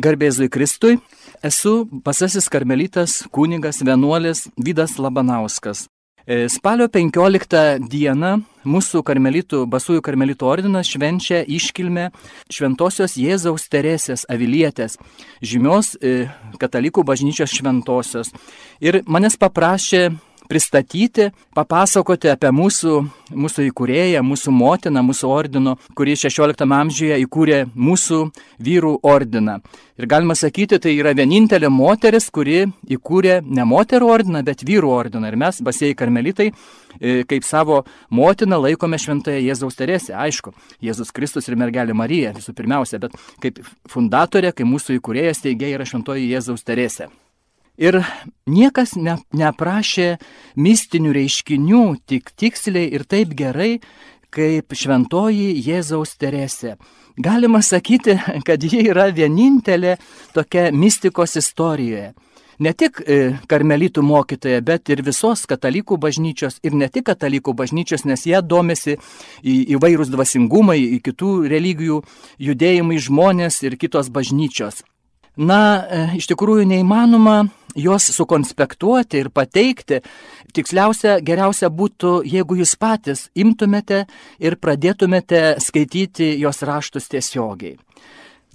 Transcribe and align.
Garbėzui 0.00 0.48
Kristui, 0.48 0.98
esu 1.44 1.84
pasasis 2.04 2.48
karmelitas, 2.52 3.20
kunigas, 3.34 3.82
vienuolis 3.84 4.46
Vydas 4.56 4.96
Labanauskas. 4.98 5.88
E, 6.30 6.46
spalio 6.52 6.86
15 6.92 7.80
dieną 7.90 8.30
mūsų 8.68 9.00
karmelitų, 9.08 9.64
basųjų 9.72 10.02
karmelitų 10.04 10.46
ordinas 10.46 10.88
švenčia 10.92 11.40
iškilmę 11.48 12.10
Šventojios 12.52 13.16
Jėzaus 13.18 13.64
Teresės 13.72 14.26
Avilietės, 14.30 14.98
žymios 15.42 15.96
e, 15.96 16.28
katalikų 16.60 17.04
bažnyčios 17.08 17.52
šventosios. 17.56 18.32
Ir 18.84 19.00
manęs 19.08 19.40
paprašė 19.40 20.10
pristatyti, 20.50 21.30
papasakoti 21.54 22.30
apie 22.32 22.50
mūsų, 22.54 22.96
mūsų 23.30 23.68
įkūrėją, 23.68 24.22
mūsų 24.26 24.54
motiną, 24.54 25.04
mūsų 25.06 25.30
ordino, 25.30 25.76
kuri 25.98 26.16
16 26.18 26.66
amžiuje 26.66 27.20
įkūrė 27.24 27.60
mūsų 27.74 28.20
vyrų 28.66 28.96
ordiną. 29.06 29.60
Ir 30.00 30.08
galima 30.08 30.34
sakyti, 30.38 30.78
tai 30.80 30.94
yra 30.96 31.12
vienintelė 31.14 31.68
moteris, 31.70 32.30
kuri 32.32 32.64
įkūrė 32.88 33.40
ne 33.44 33.66
moterų 33.68 34.10
ordiną, 34.10 34.42
bet 34.46 34.64
vyrų 34.66 34.90
ordiną. 34.96 35.28
Ir 35.28 35.38
mes, 35.40 35.60
basėjai 35.62 35.98
karmelitai, 36.02 36.50
e, 36.98 37.22
kaip 37.28 37.44
savo 37.44 37.82
motiną 38.08 38.62
laikome 38.64 38.98
šventąją 38.98 39.44
Jėzaus 39.44 39.76
Teresę. 39.76 40.16
Aišku, 40.16 40.54
Jėzus 40.82 41.12
Kristus 41.12 41.48
ir 41.48 41.60
mergelė 41.60 41.94
Marija 41.94 42.32
visų 42.36 42.56
pirmiausia, 42.56 42.98
bet 43.02 43.18
kaip 43.44 43.60
fundatorė, 43.92 44.54
kaip 44.56 44.72
mūsų 44.72 44.98
įkūrėjas 44.98 45.44
teigia 45.44 45.74
yra 45.76 45.84
šventoji 45.84 46.32
Jėzaus 46.32 46.64
Teresė. 46.64 47.12
Ir 47.80 48.02
niekas 48.44 48.92
ne, 49.00 49.16
neprašė 49.32 50.18
mistinių 50.60 51.14
reiškinių 51.16 51.84
tik 52.10 52.34
tiksliai 52.36 52.90
ir 52.92 53.06
taip 53.08 53.32
gerai, 53.38 53.78
kaip 54.30 54.74
šventoji 54.76 55.54
Jėzaus 55.64 56.12
Teresė. 56.20 56.76
Galima 57.20 57.62
sakyti, 57.64 58.18
kad 58.46 58.62
ji 58.62 58.84
yra 58.92 59.08
vienintelė 59.12 59.96
tokia 60.36 60.68
mistikos 60.76 61.38
istorijoje. 61.40 62.12
Ne 62.60 62.74
tik 62.76 63.00
e, 63.00 63.16
karmelitų 63.48 64.04
mokytoja, 64.04 64.60
bet 64.60 64.92
ir 64.92 65.00
visos 65.00 65.46
katalikų 65.48 65.96
bažnyčios 65.96 66.58
ir 66.60 66.76
ne 66.76 66.90
tik 66.92 67.06
katalikų 67.08 67.54
bažnyčios, 67.56 68.04
nes 68.04 68.26
jie 68.28 68.36
domisi 68.44 68.98
įvairūs 69.40 70.12
dvasingumai, 70.12 71.00
kitų 71.00 71.32
religijų 71.48 72.02
judėjimai 72.36 73.00
žmonės 73.00 73.62
ir 73.64 73.80
kitos 73.80 74.12
bažnyčios. 74.12 74.84
Na, 75.38 75.60
e, 75.86 76.02
iš 76.18 76.26
tikrųjų 76.32 76.66
neįmanoma 76.66 77.44
juos 77.78 78.08
sukonspektuoti 78.10 79.20
ir 79.20 79.30
pateikti, 79.30 80.00
tiksliausia, 80.56 81.20
geriausia 81.22 81.70
būtų, 81.70 82.20
jeigu 82.26 82.58
jūs 82.58 82.74
patys 82.80 83.28
imtumėte 83.38 84.04
ir 84.42 84.58
pradėtumėte 84.58 85.60
skaityti 85.62 86.32
jos 86.40 86.62
raštus 86.66 87.08
tiesiogiai. 87.12 87.78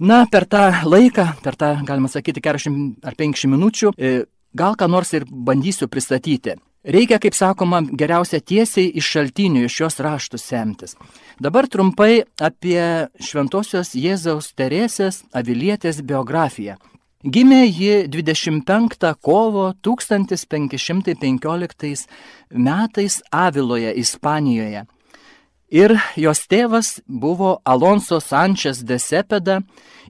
Na, 0.04 0.26
per 0.28 0.44
tą 0.44 0.68
laiką, 0.84 1.30
per 1.40 1.56
tą, 1.56 1.72
galima 1.88 2.10
sakyti, 2.12 2.42
40 2.44 3.06
ar 3.08 3.16
50 3.16 3.48
minučių, 3.54 3.94
e, 3.96 4.26
gal 4.52 4.76
ką 4.76 4.90
nors 4.92 5.14
ir 5.16 5.24
bandysiu 5.24 5.88
pristatyti. 5.88 6.58
Reikia, 6.86 7.18
kaip 7.18 7.34
sakoma, 7.34 7.80
geriausia 7.82 8.38
tiesiai 8.38 8.92
iš 8.94 9.08
šaltinių, 9.10 9.64
iš 9.66 9.80
jos 9.80 9.96
raštų 10.06 10.38
semtis. 10.38 10.94
Dabar 11.42 11.66
trumpai 11.66 12.22
apie 12.38 13.10
Šventojios 13.18 13.90
Jėzaus 13.98 14.54
Teresės 14.54 15.26
Avilietės 15.34 15.98
biografiją. 16.06 16.78
Gimė 17.26 17.66
ji 17.66 18.06
25 18.06 19.18
kovo 19.18 19.74
1515 19.82 22.06
metais 22.54 23.18
Aviloje, 23.34 23.90
Ispanijoje. 23.98 24.86
Ir 25.74 25.98
jos 26.14 26.46
tėvas 26.46 27.02
buvo 27.08 27.58
Alonso 27.66 28.22
Sančias 28.22 28.86
de 28.86 29.02
Sepeda 29.02 29.58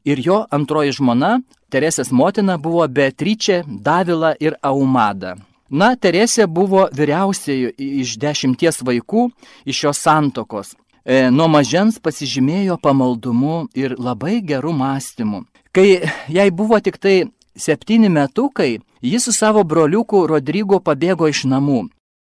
ir 0.04 0.20
jo 0.20 0.44
antroji 0.52 0.92
žmona, 1.00 1.40
Teresės 1.72 2.12
motina, 2.12 2.60
buvo 2.60 2.84
Beatričė, 2.86 3.64
Davila 3.64 4.36
ir 4.36 4.60
Aumada. 4.60 5.40
Na, 5.70 5.94
Teresė 5.98 6.46
buvo 6.46 6.86
vyriausiai 6.94 7.72
iš 7.76 8.16
dešimties 8.22 8.82
vaikų 8.86 9.30
iš 9.66 9.80
šios 9.82 10.02
santokos. 10.04 10.74
E, 11.06 11.26
nuo 11.30 11.48
mažens 11.50 11.98
pasižymėjo 12.02 12.78
pamaldumu 12.82 13.66
ir 13.74 13.96
labai 13.98 14.40
gerų 14.46 14.72
mąstymų. 14.74 15.44
Kai 15.74 16.02
jai 16.32 16.48
buvo 16.50 16.78
tik 16.80 16.98
tai 16.98 17.28
septyni 17.58 18.08
metukai, 18.10 18.80
jis 19.02 19.26
su 19.26 19.32
savo 19.34 19.64
broliuku 19.64 20.26
Rodrygo 20.26 20.80
pabėgo 20.80 21.28
iš 21.30 21.44
namų. 21.50 21.88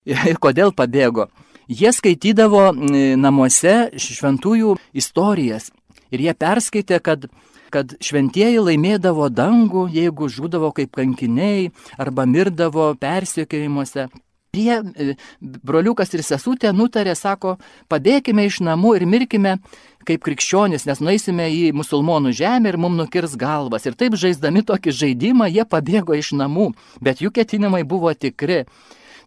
Ir 0.06 0.40
kodėl 0.42 0.72
pabėgo? 0.76 1.30
Jie 1.72 1.92
skaitydavo 1.96 2.72
namuose 3.16 3.92
šventųjų 3.96 4.76
istorijas. 4.98 5.70
Ir 6.12 6.26
jie 6.26 6.34
perskaitė, 6.36 7.00
kad, 7.00 7.30
kad 7.74 7.96
šventieji 8.04 8.60
laimėdavo 8.62 9.30
dangų, 9.34 9.88
jeigu 9.96 10.28
žudavo 10.30 10.74
kaip 10.76 10.92
kankiniai 10.98 11.72
arba 11.98 12.28
mirdavo 12.30 12.92
persiekėjimuose. 13.02 14.10
Jie, 14.52 14.82
e, 14.84 15.14
broliukas 15.40 16.10
ir 16.12 16.26
sesutė 16.28 16.74
nutarė, 16.76 17.14
sako, 17.16 17.54
pabėkime 17.88 18.44
iš 18.50 18.58
namų 18.68 18.98
ir 18.98 19.06
mirkime 19.08 19.54
kaip 20.04 20.26
krikščionis, 20.26 20.84
nes 20.90 21.00
nueisime 21.00 21.46
į 21.48 21.70
musulmonų 21.78 22.34
žemę 22.36 22.74
ir 22.74 22.78
mums 22.82 23.00
nukirs 23.00 23.38
galvas. 23.40 23.88
Ir 23.88 23.96
taip 23.96 24.18
žaisdami 24.20 24.66
tokį 24.68 24.92
žaidimą, 24.98 25.48
jie 25.48 25.64
pabėgo 25.64 26.18
iš 26.20 26.34
namų, 26.36 26.74
bet 27.00 27.24
jų 27.24 27.32
ketinimai 27.32 27.86
buvo 27.88 28.12
tikri. 28.12 28.66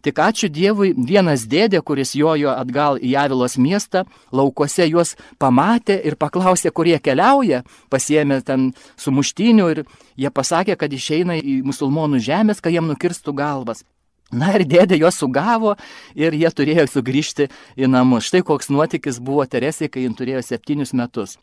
Tik 0.05 0.19
ačiū 0.21 0.51
Dievui, 0.53 0.91
vienas 0.93 1.47
dėdė, 1.49 1.79
kuris 1.81 2.11
jojo 2.13 2.51
atgal 2.53 2.99
į 3.01 3.15
Javilos 3.15 3.55
miestą, 3.57 4.03
laukose 4.29 4.85
juos 4.85 5.15
pamatė 5.41 5.95
ir 6.05 6.13
paklausė, 6.21 6.69
kur 6.69 6.85
jie 6.85 6.99
keliauja, 7.01 7.63
pasiemė 7.89 8.37
ten 8.45 8.67
sumuštinių 9.01 9.65
ir 9.73 9.81
jie 10.13 10.29
pasakė, 10.29 10.77
kad 10.77 10.93
išeina 10.93 11.39
į 11.41 11.63
musulmonų 11.65 12.21
žemės, 12.21 12.61
kad 12.61 12.75
jiem 12.75 12.85
nukirstų 12.91 13.33
galvas. 13.33 13.81
Na 14.29 14.51
ir 14.53 14.67
dėdė 14.69 14.99
juos 15.01 15.17
sugavo 15.17 15.73
ir 16.13 16.37
jie 16.37 16.53
turėjo 16.53 16.85
sugrįžti 16.91 17.49
į 17.73 17.89
namus. 17.89 18.29
Štai 18.29 18.43
koks 18.45 18.69
nuotykis 18.69 19.17
buvo 19.17 19.45
Teresė, 19.49 19.89
kai 19.89 20.05
jin 20.05 20.13
turėjo 20.13 20.45
septynius 20.45 20.93
metus. 20.93 21.39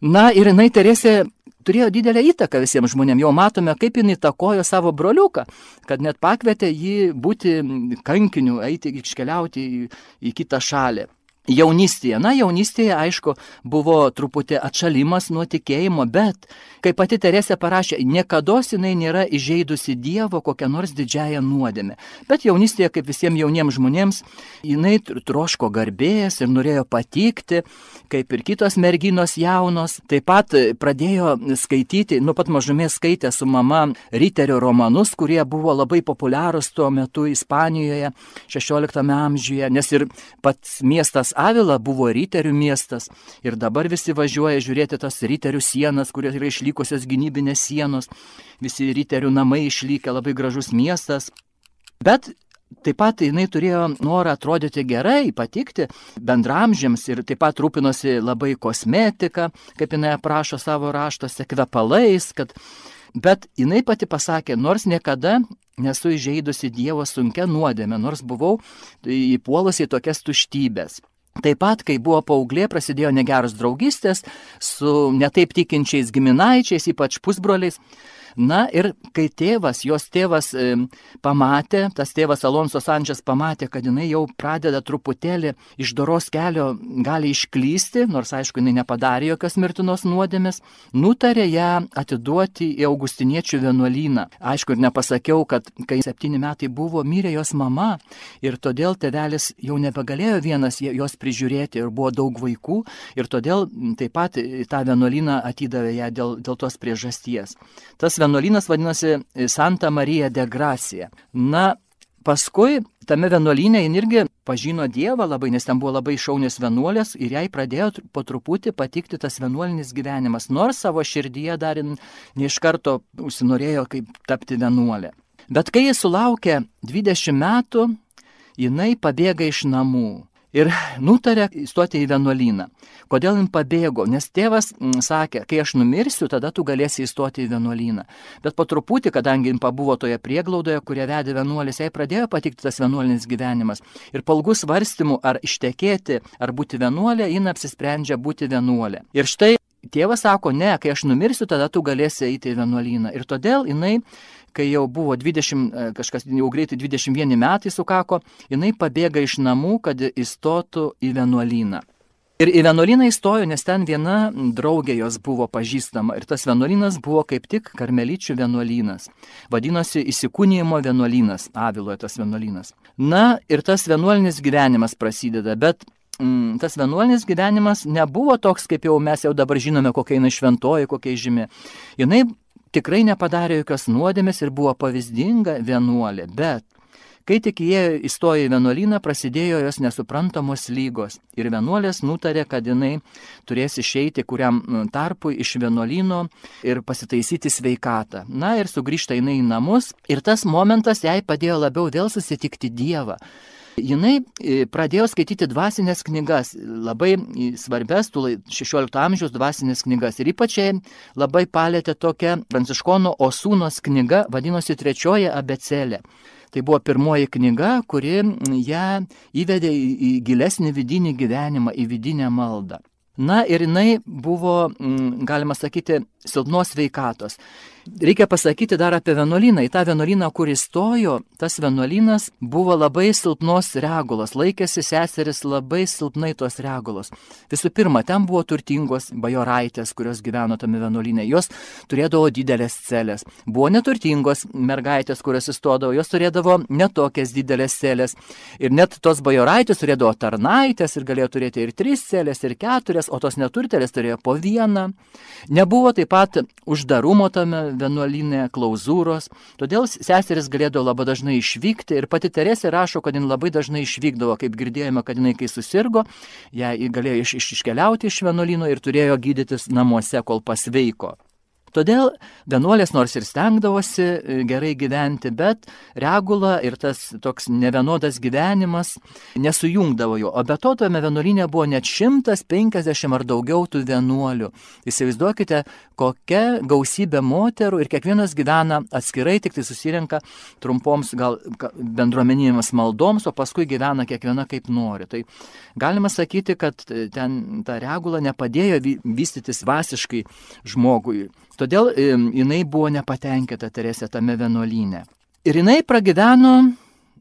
Na 0.00 0.28
ir 0.28 0.50
jinai 0.50 0.68
Teresė 0.68 1.24
turėjo 1.66 1.88
didelę 1.90 2.22
įtaką 2.30 2.60
visiems 2.62 2.92
žmonėms. 2.92 3.24
Jau 3.24 3.32
matome, 3.34 3.74
kaip 3.80 3.96
jinai 3.96 4.18
takojo 4.20 4.64
savo 4.64 4.92
broliuką, 4.92 5.46
kad 5.88 6.04
net 6.04 6.20
pakvietė 6.22 6.70
jį 6.70 7.12
būti 7.12 7.58
kankiniu, 8.06 8.60
eiti 8.66 8.92
iškeliauti 9.00 9.66
į, 9.66 9.84
į 10.20 10.34
kitą 10.36 10.60
šalį 10.62 11.08
jaunystėje. 11.48 12.18
Na, 12.22 12.32
jaunystėje, 12.34 12.92
aišku, 12.96 13.36
buvo 13.64 13.98
truputį 14.14 14.58
atšalimas 14.62 15.30
nuo 15.34 15.46
tikėjimo, 15.48 16.06
bet, 16.10 16.48
kaip 16.84 16.98
pati 16.98 17.18
Teresė 17.22 17.56
parašė, 17.60 18.00
niekada 18.02 18.58
jinai 18.66 18.94
nėra 18.98 19.24
įžeidusi 19.26 19.96
Dievo 19.98 20.40
kokią 20.44 20.68
nors 20.70 20.92
didžiąją 20.96 21.42
nuodėmę. 21.44 21.96
Bet 22.28 22.46
jaunystėje, 22.46 22.90
kaip 22.94 23.06
visiems 23.06 23.40
jauniems 23.40 23.76
žmonėms, 23.78 24.22
jinai 24.66 24.98
troško 25.00 25.70
garbės 25.70 26.40
ir 26.40 26.50
norėjo 26.50 26.86
patikti, 26.88 27.62
kaip 28.10 28.32
ir 28.32 28.42
kitos 28.46 28.76
merginos 28.80 29.36
jaunos. 29.40 29.98
Taip 30.10 30.26
pat 30.28 30.54
pradėjo 30.80 31.36
skaityti, 31.58 32.20
nuo 32.24 32.34
pat 32.36 32.50
mažumės 32.52 32.98
skaitė 33.00 33.32
su 33.34 33.46
mama 33.48 33.86
Riterio 34.12 34.58
romanus, 34.62 35.14
kurie 35.18 35.40
buvo 35.44 35.74
labai 35.76 36.02
populiarūs 36.06 36.72
tuo 36.76 36.90
metu 36.94 37.26
Ispanijoje, 37.30 38.12
16 38.52 39.02
amžiuje, 39.16 39.70
nes 39.70 39.92
ir 39.92 40.06
pats 40.42 40.80
miestas 40.82 41.32
Avila 41.36 41.78
buvo 41.78 42.10
ryterių 42.14 42.54
miestas 42.56 43.10
ir 43.44 43.58
dabar 43.60 43.88
visi 43.92 44.14
važiuoja 44.16 44.62
žiūrėti 44.64 45.00
tas 45.02 45.20
ryterių 45.22 45.62
sienas, 45.62 46.12
kurios 46.14 46.36
yra 46.38 46.50
išlikusios 46.50 47.06
gynybinės 47.08 47.66
sienos, 47.68 48.10
visi 48.62 48.92
ryterių 48.96 49.32
namai 49.34 49.66
išlikę, 49.66 50.14
labai 50.14 50.36
gražus 50.36 50.72
miestas. 50.72 51.30
Bet 52.04 52.28
Taip 52.82 52.98
pat 52.98 53.22
jinai 53.22 53.46
turėjo 53.50 53.84
norą 54.02 54.32
atrodyti 54.34 54.82
gerai, 54.86 55.30
patikti 55.34 55.86
bendramžiams 56.18 57.04
ir 57.12 57.22
taip 57.26 57.40
pat 57.44 57.62
rūpinosi 57.62 58.18
labai 58.18 58.56
kosmetika, 58.58 59.52
kaip 59.78 59.94
jinai 59.94 60.16
aprašo 60.16 60.58
savo 60.58 60.90
raštuose, 60.94 61.46
kvepalais, 61.46 62.32
kad... 62.34 62.54
bet 63.14 63.46
jinai 63.58 63.84
pati 63.86 64.06
pasakė, 64.10 64.58
nors 64.58 64.86
niekada 64.86 65.38
nesu 65.78 66.14
įžeidusi 66.16 66.72
Dievo 66.74 67.06
sunkia 67.06 67.46
nuodėmė, 67.46 68.00
nors 68.02 68.22
buvau 68.22 68.58
įpuolusi 69.06 69.86
į 69.86 69.92
tokias 69.94 70.24
tuštybės. 70.26 71.00
Taip 71.44 71.60
pat, 71.60 71.82
kai 71.86 71.98
buvo 72.02 72.22
paauglė, 72.24 72.66
prasidėjo 72.72 73.12
negeros 73.14 73.56
draugystės 73.58 74.24
su 74.62 75.10
netaip 75.16 75.52
tikinčiais 75.56 76.12
giminaičiais, 76.14 76.88
ypač 76.92 77.20
pusbroliais. 77.24 77.80
Na 78.36 78.66
ir 78.68 78.90
kai 79.16 79.30
tėvas, 79.32 79.80
jos 79.88 80.04
tėvas 80.12 80.50
e, 80.52 80.74
pamatė, 81.24 81.86
tas 81.96 82.10
tėvas 82.12 82.42
Alonso 82.44 82.82
Sančias 82.84 83.22
pamatė, 83.24 83.64
kad 83.72 83.86
jinai 83.88 84.10
jau 84.10 84.26
pradeda 84.28 84.82
truputėlį 84.84 85.54
iš 85.80 85.94
doros 85.96 86.28
kelio 86.28 86.66
gali 87.04 87.30
išklysti, 87.32 88.04
nors 88.12 88.34
aišku, 88.36 88.60
jinai 88.60 88.74
nepadarė 88.82 89.30
jokios 89.30 89.56
mirtinos 89.56 90.04
nuodėmės, 90.04 90.60
nutarė 90.92 91.46
ją 91.48 91.70
atiduoti 91.96 92.68
į 92.76 92.84
Augustiniečių 92.90 93.62
vienuolyną. 93.64 94.26
Aišku, 94.52 94.76
ir 94.76 94.84
nepasakiau, 94.84 95.46
kad 95.48 95.72
kai 95.88 96.02
septyni 96.04 96.36
metai 96.36 96.68
buvo, 96.68 97.06
mirė 97.08 97.32
jos 97.38 97.54
mama 97.56 97.94
ir 98.44 98.60
todėl 98.60 99.00
tėvelis 99.00 99.54
jau 99.64 99.80
nebegalėjo 99.80 100.42
vienas 100.44 100.82
jos 100.84 101.16
prižiūrėti 101.26 101.82
ir 101.82 101.90
buvo 101.90 102.12
daug 102.14 102.38
vaikų 102.40 102.82
ir 103.18 103.30
todėl 103.32 103.66
taip 103.98 104.14
pat 104.16 104.38
tą 104.70 104.84
vienuolyną 104.86 105.40
atidavė 105.50 105.96
ją 105.98 106.12
dėl, 106.14 106.36
dėl 106.38 106.60
tos 106.60 106.78
priežasties. 106.78 107.56
Tas 107.98 108.20
vienuolynas 108.22 108.70
vadinasi 108.70 109.18
Santa 109.50 109.90
Marija 109.90 110.30
de 110.30 110.46
Gracia. 110.46 111.10
Na, 111.34 111.74
paskui 112.26 112.80
tame 113.06 113.28
vienuolyne 113.30 113.82
jin 113.84 113.98
irgi 113.98 114.24
pažino 114.46 114.86
Dievą 114.90 115.26
labai, 115.28 115.50
nes 115.54 115.66
ten 115.66 115.78
buvo 115.82 115.92
labai 115.96 116.16
šaunės 116.18 116.58
vienuolės 116.62 117.14
ir 117.18 117.34
jai 117.36 117.46
pradėjo 117.52 117.90
po 118.14 118.24
truputį 118.26 118.72
patikti 118.76 119.18
tas 119.22 119.38
vienuolinis 119.42 119.92
gyvenimas, 119.94 120.48
nors 120.50 120.82
savo 120.82 121.04
širdyje 121.06 121.58
dar 121.62 121.82
ne 121.82 122.48
iš 122.48 122.58
karto 122.62 123.00
užsinorėjo 123.18 123.86
kaip 123.92 124.10
tapti 124.26 124.58
vienuolė. 124.62 125.12
Bet 125.46 125.70
kai 125.70 125.86
jis 125.86 126.02
sulaukė 126.02 126.60
20 126.82 127.38
metų, 127.38 127.86
jinai 128.58 128.94
pabėga 128.98 129.46
iš 129.46 129.66
namų 129.70 130.26
ir 130.56 130.70
nutarė 131.02 131.48
įstoti 131.64 132.00
į 132.02 132.08
vienuolyną. 132.14 132.68
Kodėl 133.12 133.36
jin 133.38 133.48
pabėgo? 133.52 134.06
Nes 134.10 134.28
tėvas 134.34 134.72
m, 134.74 134.90
mm, 134.90 135.04
sakė, 135.04 135.44
kai 135.48 135.60
aš 135.62 135.76
numirsiu, 135.78 136.30
tada 136.32 136.50
tu 136.54 136.64
galėsi 136.66 137.04
įstoti 137.04 137.44
į 137.44 137.50
vienuolyną. 137.52 138.06
Bet 138.44 138.56
po 138.58 138.66
truputį, 138.68 139.12
kadangi 139.14 139.52
jin 139.52 139.60
pabuvo 139.62 139.98
toje 140.00 140.18
prieglaudoje, 140.22 140.80
kurie 140.86 141.06
vedė 141.06 141.36
vienuolis, 141.36 141.80
jai 141.82 141.92
pradėjo 141.94 142.26
patikti 142.32 142.66
tas 142.66 142.80
vienuolinis 142.82 143.28
gyvenimas. 143.30 143.84
Ir 144.16 144.24
palgus 144.26 144.64
svarstymų, 144.64 145.20
ar 145.22 145.38
ištekėti, 145.44 146.22
ar 146.40 146.56
būti 146.56 146.80
vienuolė, 146.82 147.28
jin 147.30 147.52
apsisprendžia 147.52 148.18
būti 148.18 148.50
vienuolė. 148.50 149.04
Ir 149.14 149.30
štai 149.30 149.54
tėvas 149.92 150.24
sako, 150.24 150.52
ne, 150.56 150.72
kai 150.82 150.92
aš 150.94 151.04
numirsiu, 151.06 151.46
tada 151.46 151.68
tu 151.72 151.82
galėsi 151.86 152.26
eiti 152.30 152.52
į 152.52 152.58
vienuolyną. 152.60 153.12
Ir 153.14 153.26
todėl 153.28 153.66
jinai 153.70 153.98
kai 154.56 154.70
jau 154.70 154.86
buvo 154.90 155.16
20, 155.20 155.66
e, 155.70 155.90
kažkas 155.96 156.24
jau 156.26 156.48
greitai 156.52 156.78
21 156.80 157.36
metai 157.40 157.72
sukako, 157.74 158.22
jinai 158.52 158.72
pabėga 158.76 159.22
iš 159.24 159.38
namų, 159.44 159.76
kad 159.88 160.00
įstotų 160.08 160.90
į 161.04 161.12
vienuolyną. 161.20 161.82
Ir 162.36 162.50
į 162.52 162.66
vienuolyną 162.66 163.06
įstojo, 163.08 163.46
nes 163.48 163.62
ten 163.64 163.86
viena 163.88 164.28
draugė 164.28 164.92
jos 164.98 165.14
buvo 165.24 165.46
pažįstama. 165.48 166.18
Ir 166.20 166.26
tas 166.28 166.42
vienuolynas 166.44 166.98
buvo 167.00 167.22
kaip 167.24 167.46
tik 167.48 167.70
karmelyčių 167.78 168.36
vienuolynas. 168.36 169.08
Vadinosi 169.48 170.02
įsikūnyjimo 170.12 170.82
vienuolynas, 170.84 171.48
Aviloje 171.56 172.02
tas 172.04 172.18
vienuolynas. 172.20 172.74
Na 173.00 173.38
ir 173.48 173.64
tas 173.64 173.86
vienuolinis 173.88 174.42
gyvenimas 174.44 174.92
prasideda, 175.00 175.56
bet 175.56 175.88
mm, 176.20 176.58
tas 176.60 176.76
vienuolinis 176.76 177.24
gyvenimas 177.24 177.86
nebuvo 177.88 178.36
toks, 178.36 178.68
kaip 178.68 178.84
jau 178.84 178.98
mes 179.00 179.24
jau 179.24 179.32
dabar 179.32 179.56
žinome, 179.56 179.94
kokia 179.96 180.18
jinai 180.20 180.34
šventoji, 180.36 180.92
kokia 180.92 181.16
žymi. 181.16 181.48
Jinai 181.96 182.26
tikrai 182.76 183.04
nepadarė 183.08 183.62
jokios 183.62 183.88
nuodėmės 183.88 184.42
ir 184.44 184.52
buvo 184.54 184.74
pavyzdinga 184.76 185.60
vienuolė, 185.64 186.26
bet 186.28 186.64
kai 187.26 187.38
tik 187.42 187.62
jie 187.64 187.80
įstojo 188.06 188.44
į 188.46 188.50
vienuolyną, 188.52 189.00
prasidėjo 189.02 189.62
jos 189.64 189.80
nesuprantamos 189.82 190.68
lygos 190.70 191.18
ir 191.38 191.48
vienuolės 191.50 192.02
nutarė, 192.06 192.44
kad 192.48 192.68
jinai 192.68 192.98
turės 193.48 193.80
išeiti 193.82 194.22
kuriam 194.28 194.60
tarpui 194.94 195.40
iš 195.42 195.56
vienuolyno 195.62 196.26
ir 196.66 196.84
pasitaisyti 196.86 197.50
sveikatą. 197.50 198.26
Na 198.28 198.54
ir 198.60 198.70
sugrįžta 198.70 199.18
jinai 199.18 199.40
į 199.40 199.48
namus 199.48 199.90
ir 200.12 200.22
tas 200.22 200.46
momentas 200.46 201.02
jai 201.06 201.18
padėjo 201.26 201.58
labiau 201.64 201.90
vėl 201.90 202.12
susitikti 202.12 202.70
Dievą 202.70 203.18
jinai 203.76 204.20
e, 204.20 204.64
pradėjo 204.70 205.06
skaityti 205.10 205.48
dvasinės 205.50 206.02
knygas, 206.06 206.54
labai 206.56 207.14
svarbes 207.60 208.10
tų 208.14 208.24
16 208.52 208.98
amžiaus 209.02 209.34
dvasinės 209.34 209.84
knygas. 209.86 210.20
Ir 210.20 210.32
ypač 210.32 210.58
labai 211.16 211.46
palėtė 211.46 211.94
tokia 211.94 212.36
Pranciškono 212.48 213.16
Osūnos 213.20 213.80
knyga, 213.84 214.24
vadinosi 214.32 214.76
Trečioji 214.76 215.30
abecelė. 215.32 216.02
Tai 216.54 216.62
buvo 216.62 216.78
pirmoji 216.80 217.28
knyga, 217.28 217.82
kuri 217.90 218.22
ją 218.64 218.88
įvedė 219.36 219.70
į 219.70 220.12
gilesnį 220.24 220.72
vidinį 220.72 221.16
gyvenimą, 221.18 221.74
į 221.76 221.88
vidinę 221.90 222.30
maldą. 222.32 222.78
Na 223.16 223.42
ir 223.48 223.64
jinai 223.64 223.98
buvo, 224.04 224.70
galima 225.24 225.56
sakyti, 225.56 226.02
silpnos 226.24 226.74
veikatos. 226.76 227.38
Reikia 227.86 228.26
pasakyti 228.26 228.76
dar 228.76 228.96
apie 228.96 229.14
vienuolyną. 229.14 229.62
Į 229.62 229.70
tą 229.70 229.84
vienuolyną, 229.86 230.26
kur 230.34 230.50
įstojo, 230.50 231.20
tas 231.38 231.58
vienuolynas 231.62 232.30
buvo 232.42 232.74
labai 232.74 233.12
silpnos 233.14 233.68
regulos, 233.78 234.32
laikėsi 234.34 234.82
seseris 234.82 235.44
labai 235.46 235.84
silpnai 235.86 236.32
tos 236.34 236.58
regulos. 236.64 237.12
Visų 237.52 237.70
pirma, 237.70 238.02
ten 238.02 238.26
buvo 238.26 238.42
turtingos 238.42 239.12
bajoraitės, 239.14 239.92
kurios 239.94 240.22
gyveno 240.24 240.58
tame 240.58 240.80
vienuolynė. 240.82 241.28
Jos 241.30 241.50
turėdavo 241.86 242.32
didelės 242.34 242.74
celės. 242.88 243.22
Buvo 243.46 243.70
neturtingos 243.70 244.48
mergaitės, 244.50 245.22
kurios 245.22 245.46
įstodavo, 245.54 245.94
jos 245.94 246.10
turėdavo 246.10 246.58
netokias 246.66 247.36
didelės 247.36 247.78
celės. 247.78 248.16
Ir 248.58 248.74
net 248.74 248.98
tos 248.98 249.22
bajoraitės 249.22 249.84
turėdavo 249.84 250.10
tarnaitės 250.18 250.98
ir 250.98 251.06
galėjo 251.06 251.30
turėti 251.38 251.62
ir 251.62 251.74
tris 251.76 252.02
celės, 252.10 252.42
ir 252.42 252.58
keturias, 252.58 253.12
o 253.12 253.22
tos 253.22 253.38
neturtelės 253.38 253.94
turėjo 253.94 254.18
po 254.18 254.34
vieną. 254.34 254.88
Nebuvo 255.54 255.94
taip 255.94 256.10
pat 256.10 256.42
uždarumo 256.66 257.30
tame 257.30 257.75
vienuolinė 257.80 258.46
klauzūros, 258.54 259.28
todėl 259.60 259.88
seseris 259.90 260.50
galėdavo 260.52 260.86
labai 260.88 261.06
dažnai 261.08 261.36
išvykti 261.40 261.98
ir 262.00 262.08
pati 262.10 262.30
Teresė 262.32 262.72
rašo, 262.74 263.02
kad 263.04 263.16
jin 263.16 263.28
labai 263.30 263.52
dažnai 263.54 263.84
išvykdavo, 263.86 264.38
kaip 264.40 264.56
girdėjome, 264.58 265.04
kad 265.06 265.20
jinai 265.20 265.36
kai 265.38 265.50
susirgo, 265.50 266.06
ją 266.56 266.74
galėjo 266.96 267.22
iš, 267.22 267.36
iš, 267.40 267.52
iškeliauti 267.58 268.10
iš 268.10 268.22
vienuolino 268.26 268.70
ir 268.70 268.82
turėjo 268.82 269.20
gydytis 269.20 269.70
namuose, 269.72 270.22
kol 270.26 270.44
pasveiko. 270.44 271.16
Todėl 271.74 272.12
vienuolės 272.48 272.92
nors 272.94 273.16
ir 273.18 273.24
stengdavosi 273.26 274.04
e, 274.04 274.36
gerai 274.48 274.74
gyventi, 274.78 275.32
bet 275.34 275.66
regula 275.98 276.56
ir 276.64 276.76
tas 276.80 277.10
toks 277.22 277.50
nevienodas 277.52 278.20
gyvenimas 278.22 278.94
nesujungdavo 279.36 280.16
jo. 280.20 280.30
O 280.30 280.44
be 280.46 280.56
to, 280.62 280.74
tame 280.78 281.02
vienuolinė 281.04 281.48
buvo 281.50 281.66
net 281.70 281.88
150 281.88 283.16
ar 283.16 283.26
daugiau 283.28 283.66
tų 283.68 283.82
vienuolių. 283.88 284.50
Įsivaizduokite, 284.88 285.64
kokia 285.98 286.44
gausybė 286.66 287.22
moterų 287.24 287.82
ir 287.82 287.90
kiekvienas 287.92 288.36
gyvena 288.38 288.82
atskirai, 288.94 289.38
tik 289.42 289.56
tai 289.56 289.66
susirenka 289.66 290.22
trumpoms 290.64 291.12
gal 291.18 291.40
bendruomeninėms 291.76 292.72
maldoms, 292.76 293.26
o 293.28 293.34
paskui 293.36 293.66
gyvena 293.68 294.06
kiekviena 294.08 294.46
kaip 294.48 294.70
nori. 294.72 295.08
Tai 295.10 295.24
galima 295.76 296.10
sakyti, 296.12 296.56
kad 296.56 296.86
ten 296.86 297.64
ta 297.66 297.80
regula 297.82 298.22
nepadėjo 298.24 298.80
vystytis 299.04 299.64
vasiškai 299.66 300.24
žmogui. 300.64 301.26
Todėl 301.56 301.92
jinai 301.96 302.62
buvo 302.64 302.90
nepatenkinta 302.92 303.70
Teresė 303.70 304.10
tame 304.12 304.36
vienuolyne. 304.36 305.04
Ir 305.46 305.60
jinai 305.62 305.80
pragyveno 305.86 306.56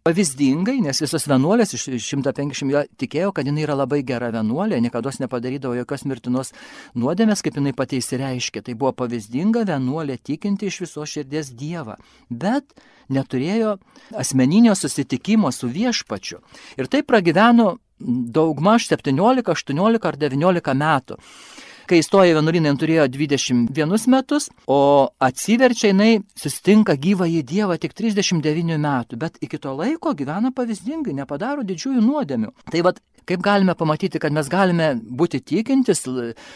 pavyzdingai, 0.05 0.75
nes 0.85 0.99
visos 1.01 1.23
vienuolės 1.25 1.71
iš 1.73 1.87
150 1.89 2.69
jo 2.69 2.81
tikėjo, 3.01 3.31
kad 3.33 3.47
jinai 3.49 3.63
yra 3.65 3.73
labai 3.79 4.03
gera 4.05 4.27
vienuolė, 4.33 4.77
niekada 4.83 5.09
nepadarydavo 5.23 5.73
jokios 5.79 6.05
mirtinos 6.05 6.51
nuodėmės, 6.93 7.41
kaip 7.41 7.57
jinai 7.57 7.73
pati 7.73 7.97
įsireiškė. 8.03 8.61
Tai 8.67 8.75
buvo 8.77 8.91
pavyzdinga 9.01 9.63
vienuolė 9.65 10.19
tikinti 10.21 10.69
iš 10.69 10.83
viso 10.83 11.07
širdies 11.09 11.49
Dievą, 11.57 11.97
bet 12.29 12.77
neturėjo 13.09 13.79
asmeninio 14.13 14.75
susitikimo 14.77 15.49
su 15.49 15.71
viešpačiu. 15.73 16.41
Ir 16.77 16.85
tai 16.85 17.01
pragyveno 17.01 17.79
daugmaž 17.99 18.85
17, 18.93 19.41
18 19.55 20.05
ar 20.05 20.21
19 20.21 20.77
metų. 20.85 21.17
Kai 21.85 21.99
įstojo 22.01 22.31
į 22.31 22.37
vienuolyną, 22.39 22.71
jin 22.71 22.79
turėjo 22.81 23.03
21 23.13 24.07
metus, 24.09 24.47
o 24.65 24.79
atsiverčia 25.21 25.91
jinai 25.91 26.23
sustinka 26.37 26.95
gyvą 26.97 27.27
į 27.29 27.43
Dievą 27.45 27.77
tik 27.81 27.93
39 27.93 28.79
metų, 28.81 29.19
bet 29.21 29.37
iki 29.45 29.59
to 29.61 29.75
laiko 29.77 30.15
gyvena 30.17 30.49
pavyzdingai, 30.55 31.13
nepadaro 31.13 31.65
didžiųjų 31.67 32.01
nuodėmių. 32.01 32.49
Tai 32.73 32.81
vad, 32.87 33.01
kaip 33.29 33.45
galime 33.45 33.75
pamatyti, 33.77 34.17
kad 34.21 34.33
mes 34.33 34.49
galime 34.49 34.91
būti 34.97 35.43
tikintis, 35.45 36.01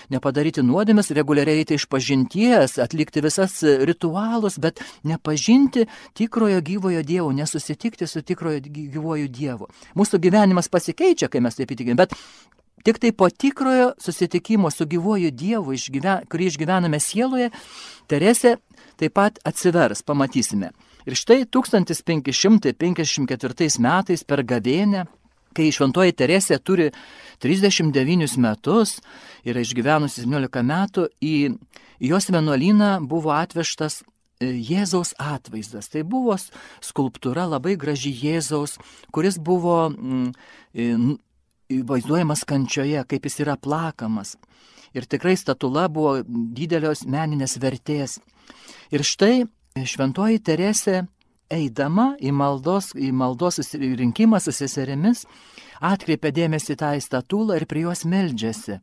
nepadaryti 0.09 0.65
nuodėmės, 0.65 1.13
reguliariai 1.17 1.61
eiti 1.61 1.77
iš 1.77 1.85
pažinties, 1.93 2.79
atlikti 2.81 3.21
visas 3.25 3.59
ritualus, 3.85 4.57
bet 4.57 4.81
nepažinti 5.05 5.85
tikrojo 6.17 6.61
gyvojo 6.65 7.05
Dievo, 7.05 7.29
nesusitikti 7.37 8.09
su 8.09 8.25
tikrojo 8.25 8.65
gyvoju 8.65 9.29
Dievu. 9.29 9.69
Mūsų 9.93 10.21
gyvenimas 10.25 10.73
pasikeičia, 10.73 11.29
kai 11.29 11.45
mes 11.45 11.57
taip 11.57 11.77
įtikim, 11.77 11.97
bet 11.99 12.17
Tik 12.83 12.99
tai 12.99 13.11
po 13.11 13.29
tikrojo 13.29 13.93
susitikimo 13.99 14.71
su 14.71 14.85
gyvuoju 14.87 15.31
Dievu, 15.31 15.73
išgyven, 15.75 16.23
kurį 16.31 16.45
išgyvename 16.51 16.99
sieloje, 17.03 17.51
Teresė 18.09 18.55
taip 18.99 19.13
pat 19.13 19.39
atsivers, 19.45 20.03
pamatysime. 20.03 20.71
Ir 21.07 21.15
štai 21.15 21.45
1554 21.45 23.79
metais 23.79 24.23
per 24.27 24.43
gavėnę, 24.43 25.05
kai 25.55 25.71
šventoji 25.73 26.13
Teresė 26.15 26.59
turi 26.63 26.91
39 27.43 28.37
metus 28.39 28.99
ir 29.47 29.57
išgyvenusi 29.59 30.21
17 30.25 30.63
metų, 30.63 31.07
į 31.21 31.57
jos 31.99 32.29
vienuolyną 32.31 33.07
buvo 33.07 33.31
atvežtas 33.35 34.03
e, 34.03 34.05
Jėzaus 34.69 35.13
atvaizdas. 35.19 35.89
Tai 35.91 36.03
buvo 36.07 36.37
skulptūra 36.85 37.47
labai 37.49 37.75
graži 37.79 38.11
Jėzaus, 38.15 38.77
kuris 39.15 39.37
buvo 39.39 39.89
mm, 39.89 40.31
vaizduojamas 41.69 42.43
kančioje, 42.49 43.03
kaip 43.07 43.25
jis 43.25 43.39
yra 43.45 43.55
plakamas. 43.57 44.35
Ir 44.93 45.05
tikrai 45.05 45.35
statula 45.37 45.87
buvo 45.87 46.19
didelios 46.25 47.05
meninės 47.05 47.59
vertės. 47.61 48.17
Ir 48.89 49.05
štai 49.05 49.45
šventoji 49.77 50.41
Teresė, 50.41 51.03
eidama 51.49 52.15
į 52.21 52.33
maldos, 52.33 52.91
į 52.97 53.11
maldos 53.13 53.61
rinkimą 53.73 54.39
su 54.41 54.53
seserimis, 54.53 55.25
atkreipia 55.81 56.31
dėmesį 56.33 56.77
tą 56.77 56.93
statulą 57.01 57.59
ir 57.59 57.65
prie 57.69 57.85
jos 57.85 58.05
meldžiasi. 58.05 58.79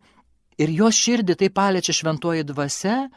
Ir 0.57 0.73
jos 0.73 0.97
širdį 0.97 1.37
tai 1.43 1.51
paliečia 1.53 1.95
šventoji 1.95 2.47
dvasia 2.47 3.09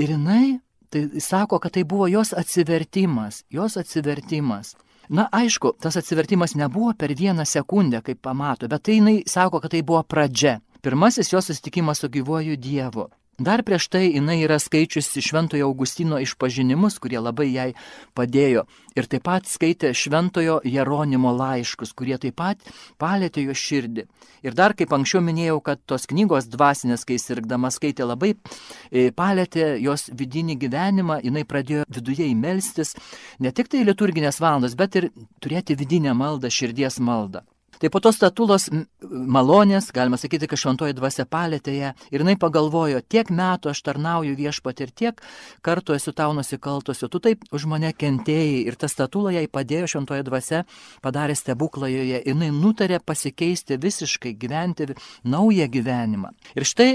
ir 0.00 0.16
jinai 0.16 0.58
tai 0.90 1.20
sako, 1.20 1.58
kad 1.58 1.74
tai 1.74 1.84
buvo 1.84 2.06
jos 2.08 2.32
atsivertimas, 2.32 3.44
jos 3.50 3.76
atsivertimas. 3.76 4.74
Na 5.08 5.28
aišku, 5.32 5.74
tas 5.80 5.96
atsivertimas 5.96 6.54
nebuvo 6.54 6.92
per 6.98 7.14
vieną 7.14 7.44
sekundę, 7.44 8.00
kaip 8.02 8.22
pamato, 8.22 8.68
bet 8.68 8.82
tai 8.82 9.00
jinai 9.00 9.22
sako, 9.26 9.60
kad 9.60 9.70
tai 9.70 9.82
buvo 9.82 10.02
pradžia. 10.02 10.60
Pirmasis 10.82 11.32
jos 11.32 11.46
susitikimas 11.46 11.98
su 11.98 12.08
gyvuoju 12.08 12.56
Dievu. 12.56 13.08
Dar 13.38 13.64
prieš 13.66 13.88
tai 13.90 14.04
jinai 14.14 14.36
yra 14.44 14.60
skaičiusi 14.62 15.22
Šventojo 15.24 15.66
Augustino 15.66 16.20
išpažinimus, 16.22 17.00
kurie 17.02 17.18
labai 17.18 17.48
jai 17.50 17.72
padėjo. 18.14 18.62
Ir 18.94 19.08
taip 19.10 19.24
pat 19.26 19.48
skaitė 19.50 19.90
Šventojo 19.90 20.60
Jeronimo 20.62 21.32
laiškus, 21.34 21.90
kurie 21.98 22.14
taip 22.22 22.36
pat 22.38 22.62
palėtė 23.02 23.42
jo 23.48 23.56
širdį. 23.58 24.04
Ir 24.46 24.54
dar 24.54 24.76
kaip 24.78 24.94
anksčiau 24.94 25.22
minėjau, 25.26 25.58
kad 25.66 25.82
tos 25.82 26.06
knygos 26.06 26.46
dvasinės, 26.52 27.02
kai 27.08 27.18
sirgdama 27.18 27.72
skaitė, 27.74 28.06
labai 28.06 28.36
e, 28.36 29.10
palėtė 29.10 29.80
jos 29.82 30.12
vidinį 30.14 30.54
gyvenimą, 30.62 31.18
jinai 31.26 31.42
pradėjo 31.42 31.88
viduje 31.90 32.28
įmelstis 32.30 32.94
ne 33.42 33.50
tik 33.50 33.72
tai 33.72 33.82
liturginės 33.82 34.38
valandas, 34.38 34.78
bet 34.78 35.00
ir 35.00 35.10
turėti 35.42 35.74
vidinę 35.74 36.14
maldą, 36.14 36.54
širdies 36.54 37.02
maldą. 37.02 37.42
Tai 37.84 37.90
po 37.92 38.00
tos 38.00 38.16
statulos 38.16 38.70
malonės, 39.04 39.90
galima 39.92 40.16
sakyti, 40.16 40.46
kad 40.48 40.56
šventoji 40.56 40.94
dvasia 40.96 41.26
palėtė 41.28 41.74
ją 41.74 41.90
ir 42.08 42.22
jinai 42.22 42.32
pagalvojo, 42.40 43.02
tiek 43.12 43.28
metų 43.28 43.74
aš 43.74 43.82
tarnauju 43.84 44.38
viešpat 44.38 44.80
ir 44.80 44.92
tiek 45.02 45.20
kartų 45.60 45.98
esu 45.98 46.14
tau 46.16 46.32
nusikaltusi, 46.32 47.10
tu 47.12 47.20
taip 47.20 47.44
už 47.52 47.66
mane 47.68 47.90
kentėjai 47.92 48.62
ir 48.70 48.80
ta 48.80 48.88
statula 48.88 49.34
jai 49.36 49.44
padėjo 49.52 49.90
šventoji 49.92 50.24
dvasia, 50.24 50.62
padarė 51.04 51.36
stebuklą 51.36 51.92
joje, 51.92 52.22
jinai 52.24 52.48
nutarė 52.56 53.02
pasikeisti 53.04 53.76
visiškai, 53.76 54.32
gyventi 54.32 54.94
naują 55.28 55.68
gyvenimą. 55.76 56.32
Ir 56.56 56.64
štai 56.64 56.94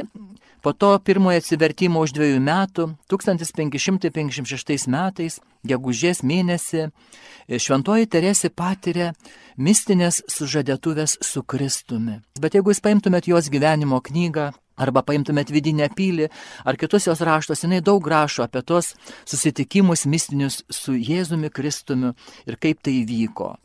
Po 0.62 0.74
to 0.74 0.92
pirmojo 1.00 1.40
atsivertimo 1.40 2.02
už 2.04 2.14
dviejų 2.18 2.40
metų, 2.44 2.86
1556 3.12 4.88
metais, 4.92 5.40
gegužės 5.64 6.20
mėnesį, 6.24 6.90
šventoji 7.48 8.10
Teresė 8.12 8.52
patiria 8.52 9.14
mistinės 9.58 10.22
sužadėtuvės 10.28 11.18
su 11.24 11.44
Kristumi. 11.44 12.20
Bet 12.40 12.58
jeigu 12.58 12.74
jūs 12.74 12.84
paimtumėt 12.84 13.30
jos 13.32 13.48
gyvenimo 13.54 14.02
knygą, 14.04 14.50
arba 14.80 15.04
paimtumėt 15.04 15.52
vidinę 15.52 15.90
pilį, 15.96 16.30
ar 16.68 16.80
kitus 16.80 17.08
jos 17.08 17.24
raštus, 17.24 17.64
jinai 17.64 17.82
daug 17.84 18.04
rašo 18.04 18.46
apie 18.46 18.64
tos 18.64 18.94
susitikimus 19.28 20.06
mistinius 20.08 20.64
su 20.72 20.96
Jėzumi 20.96 21.52
Kristumi 21.52 22.14
ir 22.48 22.60
kaip 22.60 22.84
tai 22.84 23.00
vyko. 23.08 23.56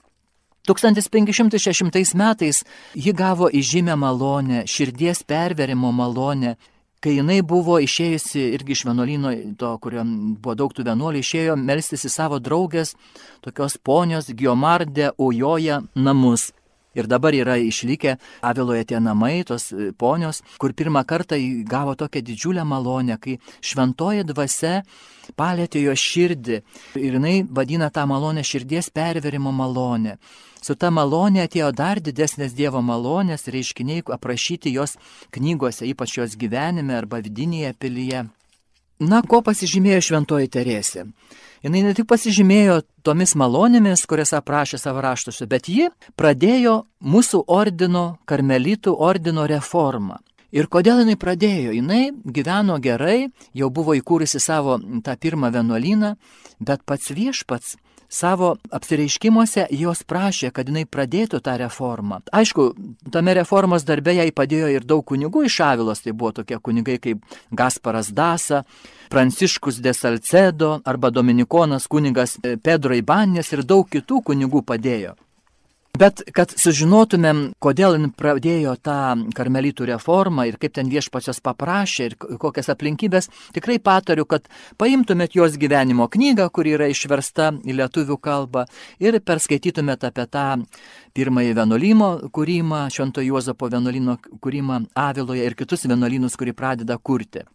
1560 0.65 2.15
metais 2.17 2.63
ji 2.97 3.13
gavo 3.13 3.51
įžymę 3.53 3.99
malonę, 4.01 4.63
širdies 4.65 5.21
perverimo 5.29 5.91
malonę 5.93 6.55
kai 7.05 7.19
jinai 7.19 7.43
buvo 7.45 7.77
išėjusi 7.85 8.43
irgi 8.57 8.73
iš 8.73 8.85
vienuolino, 8.89 9.33
to, 9.61 9.75
kurio 9.85 10.05
buvo 10.07 10.55
daug 10.57 10.73
tų 10.73 10.87
vienuolių, 10.89 11.21
išėjo 11.21 11.57
melstis 11.61 12.07
į 12.09 12.13
savo 12.15 12.41
draugės, 12.41 12.95
tokios 13.45 13.77
ponios 13.77 14.31
Giomardė 14.33 15.13
Ujoja 15.21 15.83
namus. 15.95 16.53
Ir 16.95 17.09
dabar 17.11 17.35
yra 17.35 17.57
išlikę 17.59 18.15
Aviloje 18.47 18.85
tie 18.93 19.01
namai, 19.03 19.43
tos 19.45 19.73
e, 19.75 19.91
ponios, 19.99 20.45
kur 20.63 20.73
pirmą 20.79 21.03
kartą 21.05 21.37
gavo 21.67 21.97
tokią 21.99 22.23
didžiulę 22.23 22.65
malonę, 22.65 23.19
kai 23.19 23.41
šventoji 23.61 24.25
dvasia 24.31 24.85
palėtė 25.39 25.83
jo 25.85 25.95
širdį 25.97 26.61
ir 27.01 27.19
jinai 27.19 27.37
vadina 27.49 27.91
tą 27.91 28.07
malonę 28.11 28.45
širdies 28.45 28.91
perverimo 28.95 29.53
malonę. 29.53 30.19
Su 30.65 30.75
ta 30.81 30.89
malonė 30.89 31.45
atėjo 31.45 31.73
dar 31.77 32.01
didesnės 32.01 32.55
Dievo 32.57 32.81
malonės 32.81 33.51
reiškiniai 33.53 34.07
aprašyti 34.17 34.73
jos 34.73 34.97
knygose, 35.37 35.85
ypač 35.85 36.17
jos 36.17 36.39
gyvenime 36.41 36.97
arba 36.97 37.21
vidinėje 37.21 37.75
pilyje. 37.77 38.23
Na, 39.05 39.21
ko 39.27 39.43
pasižymėjo 39.45 40.01
šventoji 40.07 40.49
Teresė? 40.55 41.05
Jis 41.65 41.73
ne 41.73 41.93
tik 41.97 42.07
pasižymėjo 42.09 42.83
tomis 43.05 43.35
malonėmis, 43.41 44.05
kurias 44.09 44.33
aprašė 44.37 44.79
savo 44.81 45.01
raštuose, 45.05 45.49
bet 45.51 45.69
ji 45.69 45.91
pradėjo 46.17 46.85
mūsų 47.01 47.43
ordino, 47.49 48.05
karmelitų 48.29 48.95
ordino 48.95 49.47
reformą. 49.51 50.21
Ir 50.55 50.69
kodėl 50.71 51.01
jinai 51.03 51.17
pradėjo? 51.19 51.73
Jinai 51.75 52.13
gyveno 52.15 52.77
gerai, 52.79 53.33
jau 53.59 53.71
buvo 53.75 53.97
įkūrusi 53.99 54.39
savo 54.39 54.77
tą 55.03 55.17
pirmą 55.19 55.51
vienuolyną, 55.51 56.15
bet 56.63 56.85
pats 56.87 57.11
viešpats 57.11 57.75
savo 58.15 58.53
apsireiškimuose 58.71 59.67
jos 59.75 60.05
prašė, 60.07 60.53
kad 60.55 60.71
jinai 60.71 60.85
pradėtų 60.87 61.41
tą 61.43 61.57
reformą. 61.59 62.21
Aišku, 62.31 62.69
tame 63.11 63.35
reformos 63.35 63.83
darbe 63.89 64.15
jai 64.15 64.29
padėjo 64.31 64.71
ir 64.77 64.87
daug 64.87 65.03
kunigų 65.11 65.47
iš 65.49 65.59
Avilos, 65.67 66.05
tai 66.05 66.15
buvo 66.15 66.31
tokie 66.39 66.61
kunigai 66.63 67.01
kaip 67.03 67.27
Gasparas 67.51 68.13
Dasa, 68.15 68.63
Pranciškus 69.11 69.83
de 69.83 69.91
Salcedo 69.95 70.77
arba 70.87 71.11
Dominikonas 71.11 71.91
kunigas 71.91 72.39
Pedro 72.63 72.95
Ibanės 72.95 73.51
ir 73.57 73.67
daug 73.67 73.91
kitų 73.91 74.23
kunigų 74.31 74.63
padėjo. 74.63 75.19
Bet 75.95 76.25
kad 76.35 76.51
sužinotumėm, 76.59 77.53
kodėl 77.63 77.95
jin 77.95 78.09
pradėjo 78.19 78.73
tą 78.83 78.97
karmelitų 79.39 79.87
reformą 79.93 80.49
ir 80.51 80.57
kaip 80.59 80.75
ten 80.75 80.91
viešpačios 80.91 81.39
paprašė 81.45 82.09
ir 82.09 82.17
kokias 82.19 82.73
aplinkybės, 82.75 83.31
tikrai 83.55 83.77
patariu, 83.79 84.27
kad 84.27 84.51
paimtumėt 84.83 85.39
jos 85.39 85.55
gyvenimo 85.55 86.09
knygą, 86.11 86.49
kuri 86.51 86.75
yra 86.75 86.91
išversta 86.91 87.53
į 87.63 87.79
lietuvių 87.79 88.19
kalbą 88.19 88.67
ir 88.99 89.21
perskaitytumėt 89.23 90.11
apie 90.11 90.27
tą 90.35 90.49
pirmąjį 91.15 91.55
vienuolyno 91.63 92.13
kūrimą, 92.35 92.89
Švento 92.91 93.23
Juozapo 93.23 93.71
vienuolyno 93.71 94.19
kūrimą 94.43 94.89
Aviloje 94.99 95.47
ir 95.47 95.55
kitus 95.55 95.87
vienuolynus, 95.87 96.35
kurį 96.35 96.59
pradeda 96.59 96.99
kurti. 96.99 97.47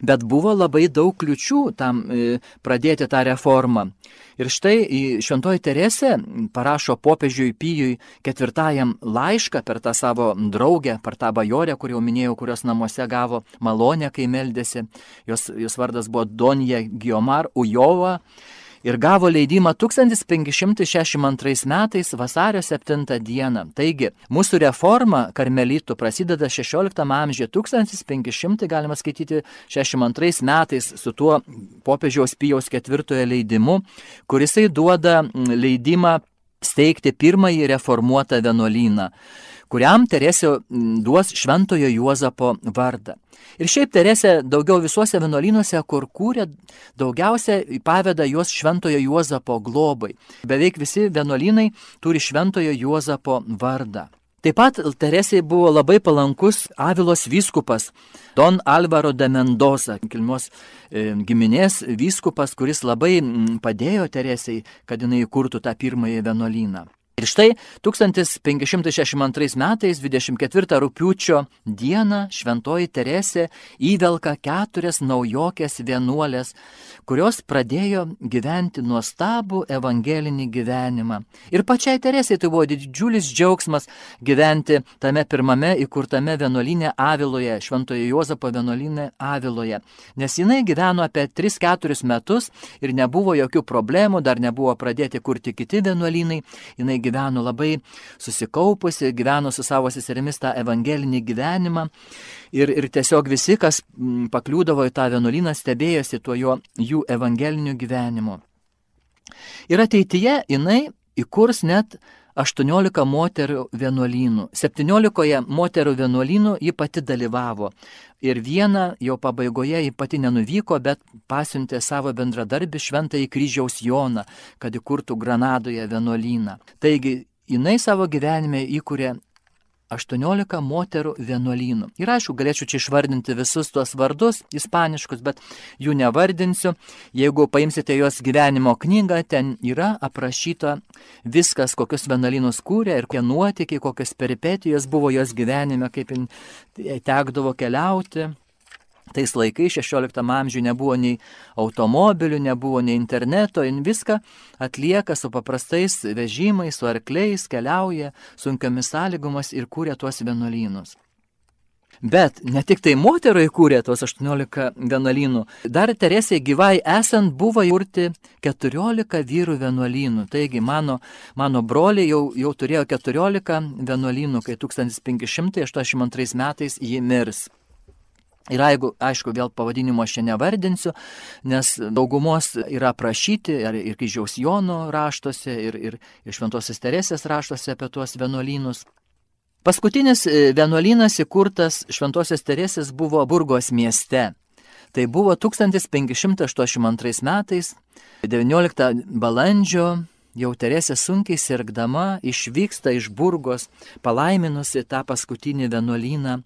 Bet 0.00 0.24
buvo 0.24 0.54
labai 0.56 0.86
daug 0.88 1.14
kliučių 1.16 1.60
tam 1.76 2.04
e, 2.10 2.38
pradėti 2.64 3.08
tą 3.08 3.22
reformą. 3.28 3.90
Ir 4.36 4.50
štai 4.52 5.20
Šventoji 5.24 5.62
Teresė 5.64 6.16
parašo 6.52 6.98
popiežiui 7.00 7.54
Pijui 7.56 7.94
ketvirtajam 8.26 8.98
laišką 9.00 9.62
per 9.64 9.80
tą 9.80 9.94
savo 9.96 10.34
draugę, 10.36 10.98
per 11.02 11.16
tą 11.16 11.32
bajorę, 11.32 11.78
kur 11.80 11.94
jau 11.94 12.02
minėjau, 12.04 12.34
kurios 12.36 12.66
namuose 12.68 13.06
gavo 13.08 13.44
malonę, 13.64 14.10
kai 14.12 14.28
meldėsi. 14.28 14.84
Jos, 15.26 15.48
jos 15.48 15.78
vardas 15.80 16.10
buvo 16.12 16.26
Donija 16.28 16.82
Giomar 16.84 17.48
Ujova 17.54 18.18
ir 18.86 18.96
gavo 18.96 19.28
leidimą 19.28 19.74
1562 19.74 21.66
metais 21.66 22.14
vasario 22.14 22.62
7 22.62 23.04
dieną. 23.20 23.64
Taigi, 23.74 24.10
mūsų 24.30 24.58
reforma 24.62 25.30
karmelitų 25.34 25.96
prasideda 25.98 26.46
16 26.48 27.02
amžiuje, 27.02 27.48
1500 27.50 28.68
galima 28.70 28.94
skaityti 28.96 29.42
62 29.68 30.42
metais 30.46 30.94
su 31.02 31.12
tuo 31.12 31.40
popiežiaus 31.84 32.34
Pijaus 32.38 32.68
ketvirtojo 32.70 33.26
leidimu, 33.26 33.80
kurisai 34.30 34.68
duoda 34.68 35.22
leidimą 35.34 36.20
steigti 36.62 37.12
pirmąjį 37.12 37.66
reformuotą 37.74 38.40
vienuolyną 38.42 39.10
kuriam 39.72 40.06
Teresė 40.06 40.56
duos 41.04 41.32
Šventojo 41.36 41.88
Juozapo 41.90 42.54
vardą. 42.74 43.16
Ir 43.58 43.70
šiaip 43.70 43.92
Teresė 43.94 44.40
daugiau 44.44 44.80
visuose 44.84 45.20
vienuolynuose, 45.22 45.80
kur 45.88 46.08
kūrė, 46.12 46.48
daugiausia 46.98 47.62
paveda 47.84 48.26
juos 48.28 48.52
Šventojo 48.52 49.00
Juozapo 49.00 49.60
globai. 49.64 50.12
Beveik 50.46 50.78
visi 50.82 51.08
vienuolynai 51.08 51.70
turi 52.04 52.20
Šventojo 52.20 52.74
Juozapo 52.76 53.40
vardą. 53.60 54.08
Taip 54.44 54.58
pat 54.60 54.76
Teresė 55.00 55.40
buvo 55.42 55.72
labai 55.72 55.96
palankus 55.98 56.66
Avilos 56.78 57.24
vyskupas 57.26 57.88
Don 58.36 58.60
Alvaro 58.68 59.10
de 59.16 59.26
Mendoza, 59.32 59.96
kilmos 59.98 60.50
e, 60.90 61.16
giminės 61.26 61.80
vyskupas, 61.98 62.54
kuris 62.54 62.84
labai 62.86 63.16
padėjo 63.64 64.06
Teresėjai, 64.12 64.62
kad 64.86 65.02
jinai 65.02 65.24
įkurtų 65.24 65.64
tą 65.64 65.72
pirmąjį 65.74 66.20
vienuolyną. 66.28 66.84
Ir 67.16 67.24
štai 67.24 67.54
1562 67.80 69.56
metais 69.56 70.00
24 70.04 70.80
rūpiučio 70.82 71.38
dieną 71.64 72.18
šventoji 72.28 72.90
Teresė 72.92 73.46
įvelka 73.80 74.34
keturias 74.36 74.98
naujokės 75.00 75.80
vienuolės, 75.80 76.50
kurios 77.08 77.38
pradėjo 77.40 78.02
gyventi 78.20 78.84
nuostabų 78.84 79.62
evangelinį 79.78 80.44
gyvenimą. 80.58 81.22
Ir 81.56 81.64
pačiai 81.64 82.02
Teresė 82.04 82.36
tai 82.36 82.50
buvo 82.52 82.66
didžiulis 82.68 83.30
džiaugsmas 83.32 83.88
gyventi 84.20 84.82
tame 85.00 85.24
pirmame 85.24 85.72
įkurtame 85.86 86.36
vienuolinė 86.36 86.92
Aviloje, 87.00 87.56
šventojo 87.64 88.10
Jozapo 88.10 88.52
vienuolinė 88.52 89.08
Aviloje, 89.16 89.80
nes 90.20 90.36
jinai 90.36 90.60
gyveno 90.68 91.08
apie 91.08 91.24
3-4 91.32 91.96
metus 92.12 92.52
ir 92.84 92.92
nebuvo 92.92 93.32
jokių 93.40 93.64
problemų, 93.64 94.20
dar 94.20 94.36
nebuvo 94.36 94.76
pradėti 94.76 95.24
kurti 95.24 95.56
kiti 95.56 95.80
vienuolinai. 95.80 96.42
Jinai 96.76 97.00
gyveno 97.06 97.44
labai 97.46 97.76
susikaupusi, 98.18 99.12
gyveno 99.16 99.52
su 99.54 99.64
savo 99.66 99.90
seserimis 99.94 100.42
tą 100.42 100.52
evangelinį 100.60 101.22
gyvenimą 101.30 101.86
ir, 102.56 102.72
ir 102.74 102.90
tiesiog 102.92 103.30
visi, 103.32 103.56
kas 103.60 103.82
pakliūdavo 104.32 104.86
į 104.88 104.94
tą 104.96 105.08
vienuolyną, 105.14 105.54
stebėjosi 105.56 106.20
tuo 106.20 106.36
jo, 106.38 106.58
jų 106.78 107.04
evangeliniu 107.16 107.74
gyvenimu. 107.78 108.38
Ir 109.72 109.82
ateityje 109.82 110.42
jinai 110.52 110.86
įkurs 111.18 111.64
net 111.66 111.98
18 112.36 113.04
moterų 113.08 113.66
vienuolynų. 113.72 114.48
17 114.52 115.40
moterų 115.48 115.94
vienuolynų 115.96 116.56
ji 116.60 116.72
pati 116.76 117.00
dalyvavo. 117.00 117.70
Ir 118.20 118.40
vieną 118.44 118.96
jo 119.00 119.16
pabaigoje 119.16 119.82
ji 119.86 119.92
pati 119.92 120.20
nenuvyko, 120.20 120.78
bet 120.80 121.00
pasiuntė 121.28 121.80
savo 121.80 122.12
bendradarbį 122.12 122.80
šventąjį 122.80 123.30
kryžiaus 123.32 123.80
Joną, 123.84 124.26
kad 124.58 124.76
įkurtų 124.76 125.16
Granadoje 125.16 125.86
vienuolyną. 125.88 126.58
Taigi 126.80 127.22
jinai 127.48 127.78
savo 127.80 128.06
gyvenime 128.10 128.64
įkūrė 128.78 129.14
18 129.92 130.60
moterų 130.62 131.14
vienuolynų. 131.18 131.90
Ir 132.02 132.10
aišku, 132.16 132.34
galėčiau 132.38 132.68
čia 132.70 132.80
išvardinti 132.80 133.36
visus 133.38 133.70
tuos 133.74 133.94
vardus 133.98 134.42
ispaniškus, 134.54 135.22
bet 135.22 135.42
jų 135.82 135.94
nevardinsiu. 135.98 136.74
Jeigu 137.16 137.46
paimsite 137.50 137.96
jos 137.96 138.20
gyvenimo 138.24 138.76
knygą, 138.78 139.22
ten 139.28 139.54
yra 139.62 139.94
aprašyta 140.00 140.78
viskas, 141.24 141.76
kokius 141.78 142.08
vienuolynus 142.10 142.62
kūrė 142.66 142.98
ir 142.98 143.06
kokie 143.06 143.22
nuotykiai, 143.22 143.82
kokios 143.82 144.14
peripetijos 144.14 144.88
buvo 144.90 145.12
jos 145.14 145.34
gyvenime, 145.36 145.90
kaip 145.94 146.12
tekdavo 147.06 147.54
keliauti, 147.54 148.30
Tais 149.14 149.34
laikais 149.38 149.78
16 149.78 150.18
amžiuje 150.18 150.64
nebuvo 150.66 150.96
nei 150.98 151.20
automobilių, 151.56 152.40
nebuvo 152.42 152.82
nei 152.82 152.98
interneto, 152.98 153.62
in 153.62 153.82
viską 153.86 154.18
atlieka 154.58 155.14
su 155.14 155.30
paprastais 155.30 156.02
vežimais, 156.04 156.76
su 156.76 156.90
arkliais, 156.90 157.46
keliauja 157.48 158.12
sunkiomis 158.36 158.90
sąlygomis 158.92 159.52
ir 159.54 159.70
kūrė 159.70 159.96
tuos 159.96 160.22
vienuolynus. 160.26 160.96
Bet 162.02 162.42
ne 162.44 162.60
tik 162.66 162.82
tai 162.84 162.92
moterų 162.98 163.46
įkūrė 163.46 163.78
tuos 163.86 164.02
18 164.04 164.66
vienuolynų, 164.76 165.46
dar 165.72 165.92
Teresė 165.96 166.42
gyvai 166.44 166.82
esant 166.84 167.32
buvo 167.40 167.64
įkurti 167.64 168.10
14 168.44 169.22
vyrų 169.30 169.56
vienuolynų. 169.62 170.26
Taigi 170.28 170.60
mano, 170.60 170.98
mano 171.34 171.62
broliai 171.62 172.10
jau, 172.10 172.34
jau 172.36 172.52
turėjo 172.52 172.84
14 172.90 173.62
vienuolynų, 173.88 174.44
kai 174.44 174.58
1582 174.60 176.36
metais 176.36 176.76
jį 176.82 177.00
mirs. 177.00 177.46
Ir 178.46 178.62
jeigu, 178.62 178.92
aišku, 179.02 179.32
vėl 179.34 179.50
pavadinimo 179.50 180.04
aš 180.04 180.18
čia 180.18 180.22
nevardinsiu, 180.28 180.92
nes 181.50 181.72
daugumos 181.90 182.52
yra 182.62 182.92
aprašyti 182.94 183.56
ir, 183.64 183.78
ir 183.90 183.96
kryžiaus 183.98 184.36
Jono 184.38 184.84
raštuose, 184.94 185.50
ir, 185.50 185.74
ir, 185.88 185.98
ir 186.22 186.36
Šventosios 186.36 186.78
Teresės 186.82 187.26
raštuose 187.26 187.74
apie 187.74 187.90
tuos 187.90 188.14
vienuolynus. 188.20 188.84
Paskutinis 189.66 190.28
e, 190.30 190.52
vienuolynas 190.54 191.18
įkurtas 191.24 191.82
Šventosios 191.90 192.46
Teresės 192.46 192.92
buvo 192.94 193.24
Burgos 193.26 193.72
mieste. 193.74 194.28
Tai 194.94 195.06
buvo 195.10 195.34
1582 195.34 197.26
metais, 197.26 197.74
19 198.22 199.02
balandžio 199.10 200.06
jau 200.36 200.52
Teresė 200.56 200.96
sunkiai 200.98 201.38
sirgdama 201.40 202.18
išvyksta 202.26 202.92
iš 202.96 203.08
Burgos, 203.16 203.68
palaiminusi 204.04 204.84
tą 204.88 205.02
paskutinį 205.08 205.70
vienuolyną. 205.72 206.36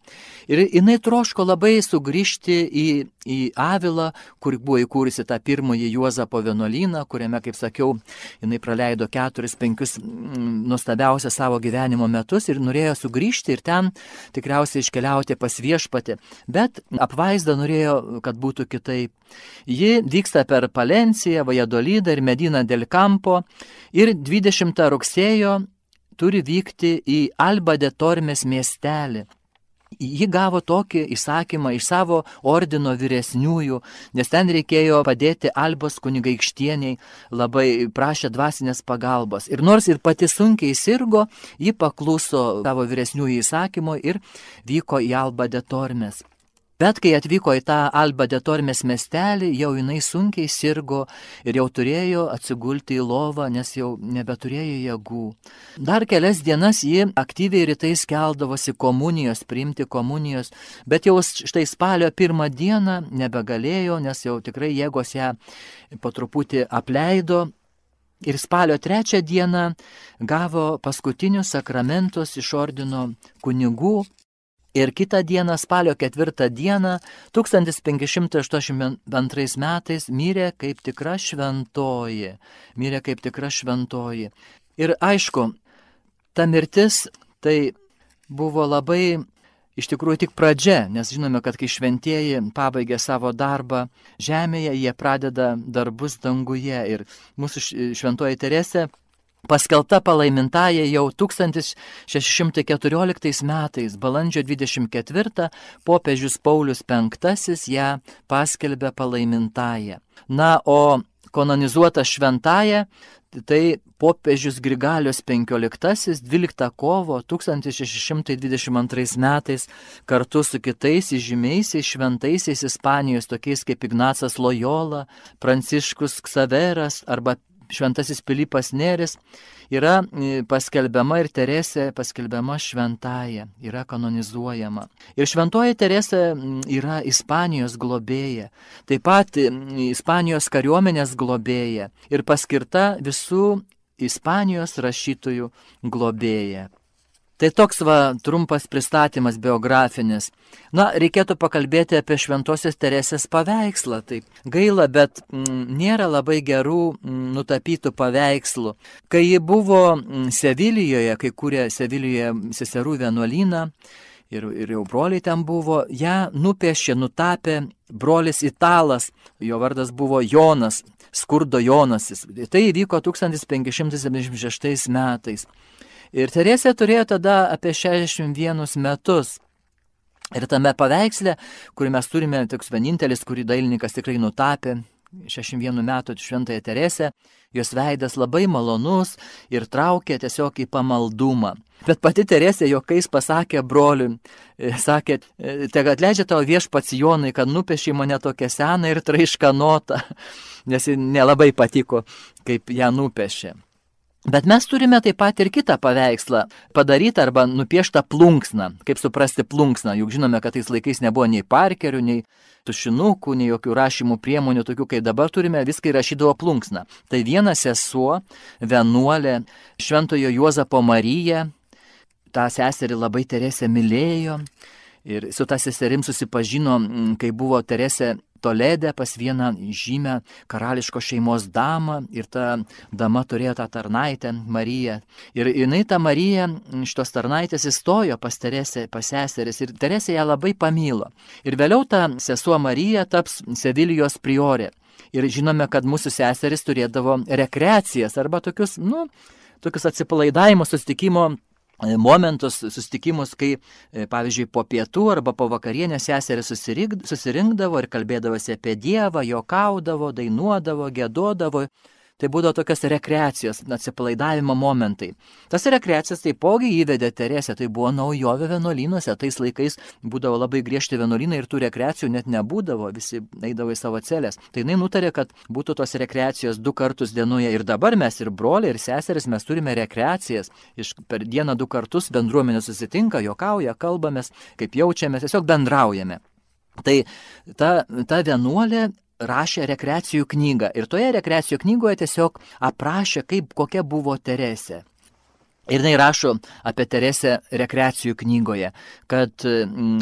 Ir 0.50 0.64
jinai 0.66 0.98
troško 1.02 1.46
labai 1.48 1.76
sugrįžti 1.84 2.58
į, 2.66 2.86
į 3.26 3.38
Avilą, 3.60 4.10
kur 4.42 4.56
buvo 4.58 4.80
įkūrusi 4.84 5.26
tą 5.28 5.38
pirmąjį 5.42 5.90
Juozapo 5.94 6.42
vienuolyną, 6.46 7.04
kuriame, 7.10 7.42
kaip 7.44 7.58
sakiau, 7.58 7.96
jinai 8.42 8.60
praleido 8.62 9.08
keturis, 9.10 9.56
penkius 9.58 9.98
mm, 10.00 10.64
nuostabiausią 10.70 11.32
savo 11.34 11.60
gyvenimo 11.62 12.08
metus 12.10 12.48
ir 12.50 12.62
norėjo 12.62 12.96
sugrįžti 13.04 13.56
ir 13.56 13.64
ten 13.66 13.90
tikriausiai 14.36 14.84
iškeliauti 14.84 15.38
pas 15.40 15.60
viešpatį. 15.62 16.18
Bet 16.48 16.82
apvaizda 16.98 17.58
norėjo, 17.58 18.20
kad 18.24 18.38
būtų 18.40 18.68
kitaip. 18.70 19.14
Ji 19.70 20.00
vyksta 20.02 20.42
per 20.48 20.66
Palenciją, 20.74 21.44
Vajadolidą 21.46 22.16
ir 22.16 22.22
Mediną 22.22 22.64
del 22.66 22.86
Campo 22.90 23.44
ir 23.92 24.14
20 24.14 24.88
rugsėjo 24.94 25.58
turi 26.20 26.42
vykti 26.44 26.98
į 27.06 27.20
Alba 27.40 27.78
de 27.80 27.90
Tormes 27.90 28.44
miestelį. 28.44 29.26
Ji 30.00 30.26
gavo 30.30 30.60
tokį 30.62 31.02
įsakymą 31.16 31.72
iš 31.74 31.88
savo 31.88 32.20
ordino 32.46 32.92
vyresniųjų, 32.96 33.80
nes 34.16 34.30
ten 34.30 34.52
reikėjo 34.54 35.00
padėti 35.04 35.50
Albos 35.50 35.98
kunigaikštieniai, 36.00 36.96
labai 37.34 37.66
prašė 37.90 38.30
dvasinės 38.30 38.84
pagalbos. 38.86 39.50
Ir 39.50 39.64
nors 39.66 39.90
ir 39.90 39.98
pati 39.98 40.30
sunkiai 40.30 40.78
sirgo, 40.78 41.26
ji 41.58 41.74
pakluso 41.74 42.62
savo 42.62 42.86
vyresniųjų 42.86 43.42
įsakymo 43.42 43.98
ir 43.98 44.22
vyko 44.70 45.02
į 45.02 45.10
Alba 45.26 45.50
de 45.50 45.60
Tormes. 45.60 46.22
Bet 46.80 46.96
kai 47.04 47.10
atvyko 47.12 47.52
į 47.58 47.60
tą 47.68 47.74
Alba 47.92 48.24
de 48.24 48.38
Tormes 48.40 48.78
miestelį, 48.88 49.50
jau 49.58 49.74
jinai 49.76 49.98
sunkiai 50.00 50.48
sirgo 50.48 51.02
ir 51.44 51.58
jau 51.58 51.66
turėjo 51.76 52.22
atsigulti 52.32 52.96
į 52.96 53.04
lovą, 53.04 53.50
nes 53.52 53.74
jau 53.76 53.90
nebeturėjo 54.00 54.78
jėgų. 54.86 55.24
Dar 55.76 56.06
kelias 56.08 56.40
dienas 56.46 56.80
ji 56.80 57.04
aktyviai 57.20 57.66
rytais 57.68 58.06
keldavosi 58.08 58.72
komunijos, 58.72 59.44
priimti 59.44 59.84
komunijos, 59.84 60.54
bet 60.88 61.04
jau 61.04 61.18
štai 61.20 61.66
spalio 61.68 62.08
pirmą 62.16 62.48
dieną 62.48 62.96
nebegalėjo, 63.12 64.00
nes 64.00 64.24
jau 64.24 64.38
tikrai 64.40 64.72
jėgos 64.72 65.12
ją 65.18 65.34
po 66.00 66.16
truputį 66.16 66.64
apleido, 66.64 67.50
Ir 68.20 68.36
spalio 68.36 68.76
trečią 68.76 69.22
dieną 69.24 69.62
gavo 70.20 70.64
paskutinius 70.84 71.54
sakramentus 71.54 72.34
iš 72.36 72.50
ordino 72.52 73.06
kunigų 73.40 74.02
Ir 74.74 74.92
kitą 74.94 75.22
dieną, 75.26 75.56
spalio 75.58 75.96
ketvirtą 75.98 76.46
dieną, 76.48 76.98
1582 77.34 79.56
metais 79.58 80.08
mirė 80.08 80.52
kaip 80.54 80.80
tikra 80.86 81.18
šventoji. 81.18 82.38
Mirė 82.78 83.00
kaip 83.02 83.20
tikra 83.24 83.50
šventoji. 83.50 84.30
Ir 84.78 84.94
aišku, 85.02 85.54
ta 86.34 86.46
mirtis 86.46 87.08
tai 87.42 87.72
buvo 88.30 88.66
labai 88.66 89.18
iš 89.80 89.86
tikrųjų 89.90 90.16
tik 90.24 90.32
pradžia, 90.38 90.88
nes 90.92 91.10
žinome, 91.10 91.40
kad 91.42 91.56
kai 91.58 91.68
šventieji 91.70 92.40
pabaigia 92.54 92.98
savo 93.02 93.32
darbą 93.34 93.88
žemėje, 94.22 94.74
jie 94.76 94.92
pradeda 94.94 95.56
darbus 95.58 96.18
danguje. 96.22 96.80
Ir 96.94 97.04
mūsų 97.40 97.58
šventoji 97.98 98.40
Teresė 98.40 98.86
Paskelta 99.48 100.00
palaimintaja 100.00 100.84
jau 100.84 101.10
1614 101.10 103.42
metais, 103.42 103.96
balandžio 103.96 104.42
24, 104.44 105.48
popiežius 105.84 106.38
Paulius 106.38 106.84
V 106.84 107.08
ją 107.72 108.00
paskelbė 108.28 108.92
palaimintaja. 108.92 110.00
Na, 110.28 110.60
o 110.64 111.00
kanonizuota 111.32 112.04
šventaja, 112.04 112.86
tai 113.46 113.78
popiežius 114.00 114.60
Grigalius 114.60 115.22
XV 115.22 116.22
12 116.22 116.70
kovo 116.76 117.22
1622 117.22 119.18
metais 119.18 119.68
kartu 120.04 120.42
su 120.42 120.60
kitais 120.60 121.12
įžymiaisiais 121.12 121.86
šventaisiais 121.86 122.62
Ispanijos, 122.66 123.26
tokiais 123.30 123.64
kaip 123.64 123.84
Ignacas 123.84 124.38
Loyola, 124.38 125.06
Pranciškus 125.38 126.20
Ksaveras 126.20 127.04
arba 127.06 127.36
šventasis 127.70 128.22
Pilypas 128.26 128.72
Nėris, 128.76 129.16
yra 129.72 130.00
e, 130.02 130.42
paskelbiama 130.48 131.20
ir 131.22 131.30
Teresė 131.34 131.90
paskelbiama 131.96 132.58
šventaja, 132.60 133.46
yra 133.62 133.84
kanonizuojama. 133.88 134.88
Ir 135.16 135.30
šventoji 135.30 135.78
Teresė 135.78 136.22
yra 136.70 137.00
Ispanijos 137.06 137.78
globėja, 137.80 138.50
taip 138.90 139.06
pat 139.06 139.38
Ispanijos 139.40 140.50
kariuomenės 140.52 141.14
globėja 141.18 141.90
ir 142.10 142.26
paskirta 142.26 142.96
visų 143.00 143.60
Ispanijos 144.00 144.78
rašytojų 144.80 145.50
globėja. 145.84 146.68
Tai 147.40 147.48
toks 147.56 147.78
va 147.88 147.96
trumpas 148.20 148.66
pristatymas 148.68 149.38
biografinis. 149.40 150.28
Na, 150.76 150.90
reikėtų 151.00 151.38
pakalbėti 151.40 151.96
apie 151.96 152.18
Šventojios 152.20 152.76
Teresės 152.76 153.24
paveikslą. 153.32 154.02
Taip 154.04 154.42
gaila, 154.44 154.84
bet 154.92 155.22
mm, 155.32 155.62
nėra 155.78 156.10
labai 156.10 156.42
gerų 156.44 156.82
mm, 156.98 157.22
nutapytų 157.38 157.94
paveikslų. 157.96 158.74
Kai 159.08 159.24
ji 159.24 159.40
buvo 159.40 159.80
mm, 159.96 160.28
Sevilijoje, 160.36 161.16
kai 161.22 161.32
kūrė 161.32 161.70
Sevilijoje 161.72 162.52
seserų 162.60 162.98
vienuolyną, 163.06 163.64
ir, 164.30 164.44
ir 164.52 164.76
jau 164.76 164.84
broliai 164.84 165.24
ten 165.24 165.40
buvo, 165.46 165.86
ją 165.88 166.30
nupiešė, 166.36 166.94
nutapė 166.98 167.62
brolis 167.88 168.44
Italas, 168.46 169.10
jo 169.40 169.58
vardas 169.64 169.90
buvo 169.96 170.20
Jonas, 170.20 170.82
skurdo 171.12 171.58
Jonasis. 171.64 172.26
Tai 172.52 172.62
įvyko 172.68 173.00
1576 173.08 174.92
metais. 174.92 175.46
Ir 176.16 176.32
Teresė 176.34 176.72
turėjo 176.74 177.04
tada 177.14 177.44
apie 177.52 177.74
61 177.76 178.66
metus. 178.82 179.38
Ir 180.34 180.46
tame 180.50 180.70
paveiksle, 180.78 181.36
kurį 181.74 181.90
mes 181.96 182.06
turime, 182.10 182.40
toks 182.50 182.70
vienintelis, 182.70 183.22
kurį 183.26 183.44
dailininkas 183.46 183.96
tikrai 183.96 184.16
nutapė, 184.22 184.76
61 185.10 185.82
metų 185.86 186.14
šventąją 186.18 186.62
Teresę, 186.62 187.10
jos 187.54 187.72
veidas 187.74 188.14
labai 188.18 188.44
malonus 188.46 189.16
ir 189.50 189.66
traukė 189.66 190.20
tiesiog 190.22 190.60
į 190.62 190.68
pamaldumą. 190.70 191.56
Bet 191.86 192.02
pati 192.04 192.26
Teresė 192.28 192.68
jokais 192.70 193.08
pasakė 193.10 193.62
broliui, 193.66 194.18
e, 194.58 194.70
sakė, 194.78 195.18
e, 195.38 195.66
te 195.72 195.82
atleidžia 195.82 196.26
tavo 196.28 196.44
viešpats 196.46 196.92
Jonai, 196.94 197.32
kad 197.32 197.48
nupiešiai 197.48 197.96
mane 197.96 198.18
tokią 198.18 198.50
seną 198.50 198.92
ir 198.92 199.02
traiškanotą, 199.02 199.98
nes 200.70 200.86
ji 200.86 200.96
nelabai 200.96 201.50
patiko, 201.52 202.04
kaip 202.46 202.70
ją 202.70 202.92
nupiešė. 202.94 203.56
Bet 204.28 204.44
mes 204.44 204.66
turime 204.68 204.98
taip 205.00 205.16
pat 205.16 205.38
ir 205.40 205.48
kitą 205.48 205.78
paveikslą 205.80 206.42
padarytą 206.76 207.22
arba 207.22 207.46
nupieštą 207.48 208.02
plunksną. 208.04 208.66
Kaip 208.84 208.98
suprasti 209.00 209.46
plunksną, 209.48 209.94
juk 209.96 210.12
žinome, 210.12 210.42
kad 210.44 210.52
tais 210.52 210.68
laikais 210.68 211.00
nebuvo 211.00 211.24
nei 211.24 211.40
parkerių, 211.40 212.02
nei 212.04 212.24
tušinukų, 212.68 213.32
nei 213.40 213.48
jokių 213.48 213.76
rašymų 213.78 214.18
priemonių, 214.20 214.66
tokių 214.68 214.86
kaip 214.92 215.06
dabar 215.06 215.32
turime, 215.32 215.64
viską 215.64 215.94
rašydavo 215.96 216.34
plunksną. 216.36 216.84
Tai 217.08 217.22
viena 217.24 217.56
sesuo, 217.56 218.20
vienuolė, 218.60 219.40
šventojo 219.80 220.28
Juozapo 220.36 220.82
Marija, 220.84 221.46
tą 222.30 222.44
seserį 222.52 223.00
labai 223.00 223.24
Teresė 223.24 223.72
mylėjo 223.72 224.36
ir 225.08 225.30
su 225.32 225.46
tą 225.48 225.56
seserim 225.56 226.04
susipažino, 226.04 226.76
kai 227.16 227.32
buvo 227.32 227.62
Teresė 227.64 228.18
Toledė 228.40 228.92
pas 228.96 229.12
vieną 229.20 229.50
žymę 229.76 230.20
karališko 230.50 231.00
šeimos 231.04 231.46
damą 231.52 232.00
ir 232.16 232.26
ta 232.26 232.58
dama 232.92 233.24
turėjo 233.24 233.54
tą 233.58 233.66
tarnaitę 233.68 234.32
Mariją. 234.32 235.00
Ir 235.36 235.52
jinai 235.52 235.82
tą 235.84 236.00
Mariją, 236.02 236.48
šitos 236.88 237.12
tarnaitės 237.16 237.66
įstojo 237.70 238.16
pas 238.20 238.38
Teresę, 238.40 238.86
pas 238.88 239.12
seseris 239.12 239.60
ir 239.60 239.74
Teresė 239.76 240.16
ją 240.16 240.24
labai 240.32 240.54
pamylo. 240.54 241.10
Ir 241.44 241.58
vėliau 241.60 241.84
ta 241.84 242.06
sesuo 242.18 242.58
Marija 242.58 243.04
taps 243.04 243.42
Sevilijos 243.60 244.18
priorė. 244.18 244.70
Ir 245.12 245.26
žinome, 245.26 245.66
kad 245.70 245.84
mūsų 245.84 246.12
seseris 246.14 246.62
turėdavo 246.62 247.20
rekreacijas 247.26 248.16
arba 248.20 248.38
tokius, 248.44 248.76
nu, 248.78 249.08
tokius 249.60 249.88
atsipalaidavimo, 249.90 250.64
sustikimo 250.68 251.32
E, 251.32 251.49
momentus, 251.98 252.60
susitikimus, 252.60 253.34
kai, 253.38 253.54
e, 253.92 254.06
pavyzdžiui, 254.10 254.48
po 254.52 254.64
pietų 254.68 255.06
arba 255.14 255.32
po 255.36 255.48
vakarienės 255.52 256.08
seserį 256.10 256.44
susirinkdavo 257.08 257.80
ir 257.80 257.88
kalbėdavosi 257.92 258.56
apie 258.56 258.76
Dievą, 258.76 259.24
jokaudavo, 259.26 260.12
dainuodavo, 260.12 260.90
gėdodavo 260.90 261.66
Tai 262.20 262.28
būdavo 262.28 262.52
tokios 262.58 262.82
rekreacijos, 262.92 263.62
atsipalaidavimo 263.64 264.54
momentai. 264.58 265.14
Tas 265.52 265.64
rekreacijas 265.72 266.20
taipogi 266.24 266.68
įvedė 266.82 267.10
Teresė, 267.16 267.56
tai 267.56 267.70
buvo 267.72 267.90
naujovė 267.96 268.50
vienuolynuose, 268.50 269.14
tais 269.16 269.38
laikais 269.40 269.78
būdavo 270.04 270.42
labai 270.42 270.60
griežti 270.66 270.98
vienuolynai 271.00 271.40
ir 271.40 271.48
tų 271.50 271.62
rekreacijų 271.64 272.10
net 272.12 272.28
nebūdavo, 272.30 272.90
visi 272.96 273.22
eidavo 273.40 273.72
į 273.72 273.78
savo 273.80 274.02
celės. 274.04 274.36
Tai 274.52 274.64
jinai 274.64 274.76
nutarė, 274.80 275.14
kad 275.16 275.32
būtų 275.48 275.78
tos 275.80 275.96
rekreacijos 276.02 276.60
du 276.60 276.74
kartus 276.76 277.14
dienoje 277.16 277.52
ir 277.54 277.64
dabar 277.64 277.96
mes 277.96 278.20
ir 278.20 278.30
broliai, 278.30 278.74
ir 278.74 278.82
seseris 278.82 279.28
mes 279.30 279.46
turime 279.48 279.74
rekreacijas. 279.78 280.52
Iš 280.76 280.94
per 281.08 281.24
dieną 281.24 281.56
du 281.56 281.68
kartus 281.70 282.10
bendruomenė 282.12 282.60
susitinka, 282.64 283.24
jokauja, 283.24 283.74
kalbamės, 283.80 284.32
kaip 284.60 284.76
jaučiamės, 284.76 285.24
tiesiog 285.24 285.48
bendraujame. 285.48 286.20
Tai 286.84 286.96
ta, 287.58 287.70
ta 288.08 288.20
vienuolė 288.24 288.90
rašė 289.20 289.66
rekreacijų 289.70 290.26
knygą 290.34 290.70
ir 290.76 290.88
toje 290.90 291.10
rekreacijų 291.16 291.60
knygoje 291.64 292.00
tiesiog 292.04 292.40
aprašė, 292.70 293.24
kaip 293.28 293.52
kokia 293.54 293.84
buvo 293.84 294.16
Teresė. 294.16 294.82
Ir 295.70 295.84
jinai 295.84 295.94
rašo 296.00 296.34
apie 296.66 296.86
Teresę 296.90 297.38
rekreacijų 297.52 298.16
knygoje, 298.24 298.72
kad 299.06 299.44
mm, 299.46 300.00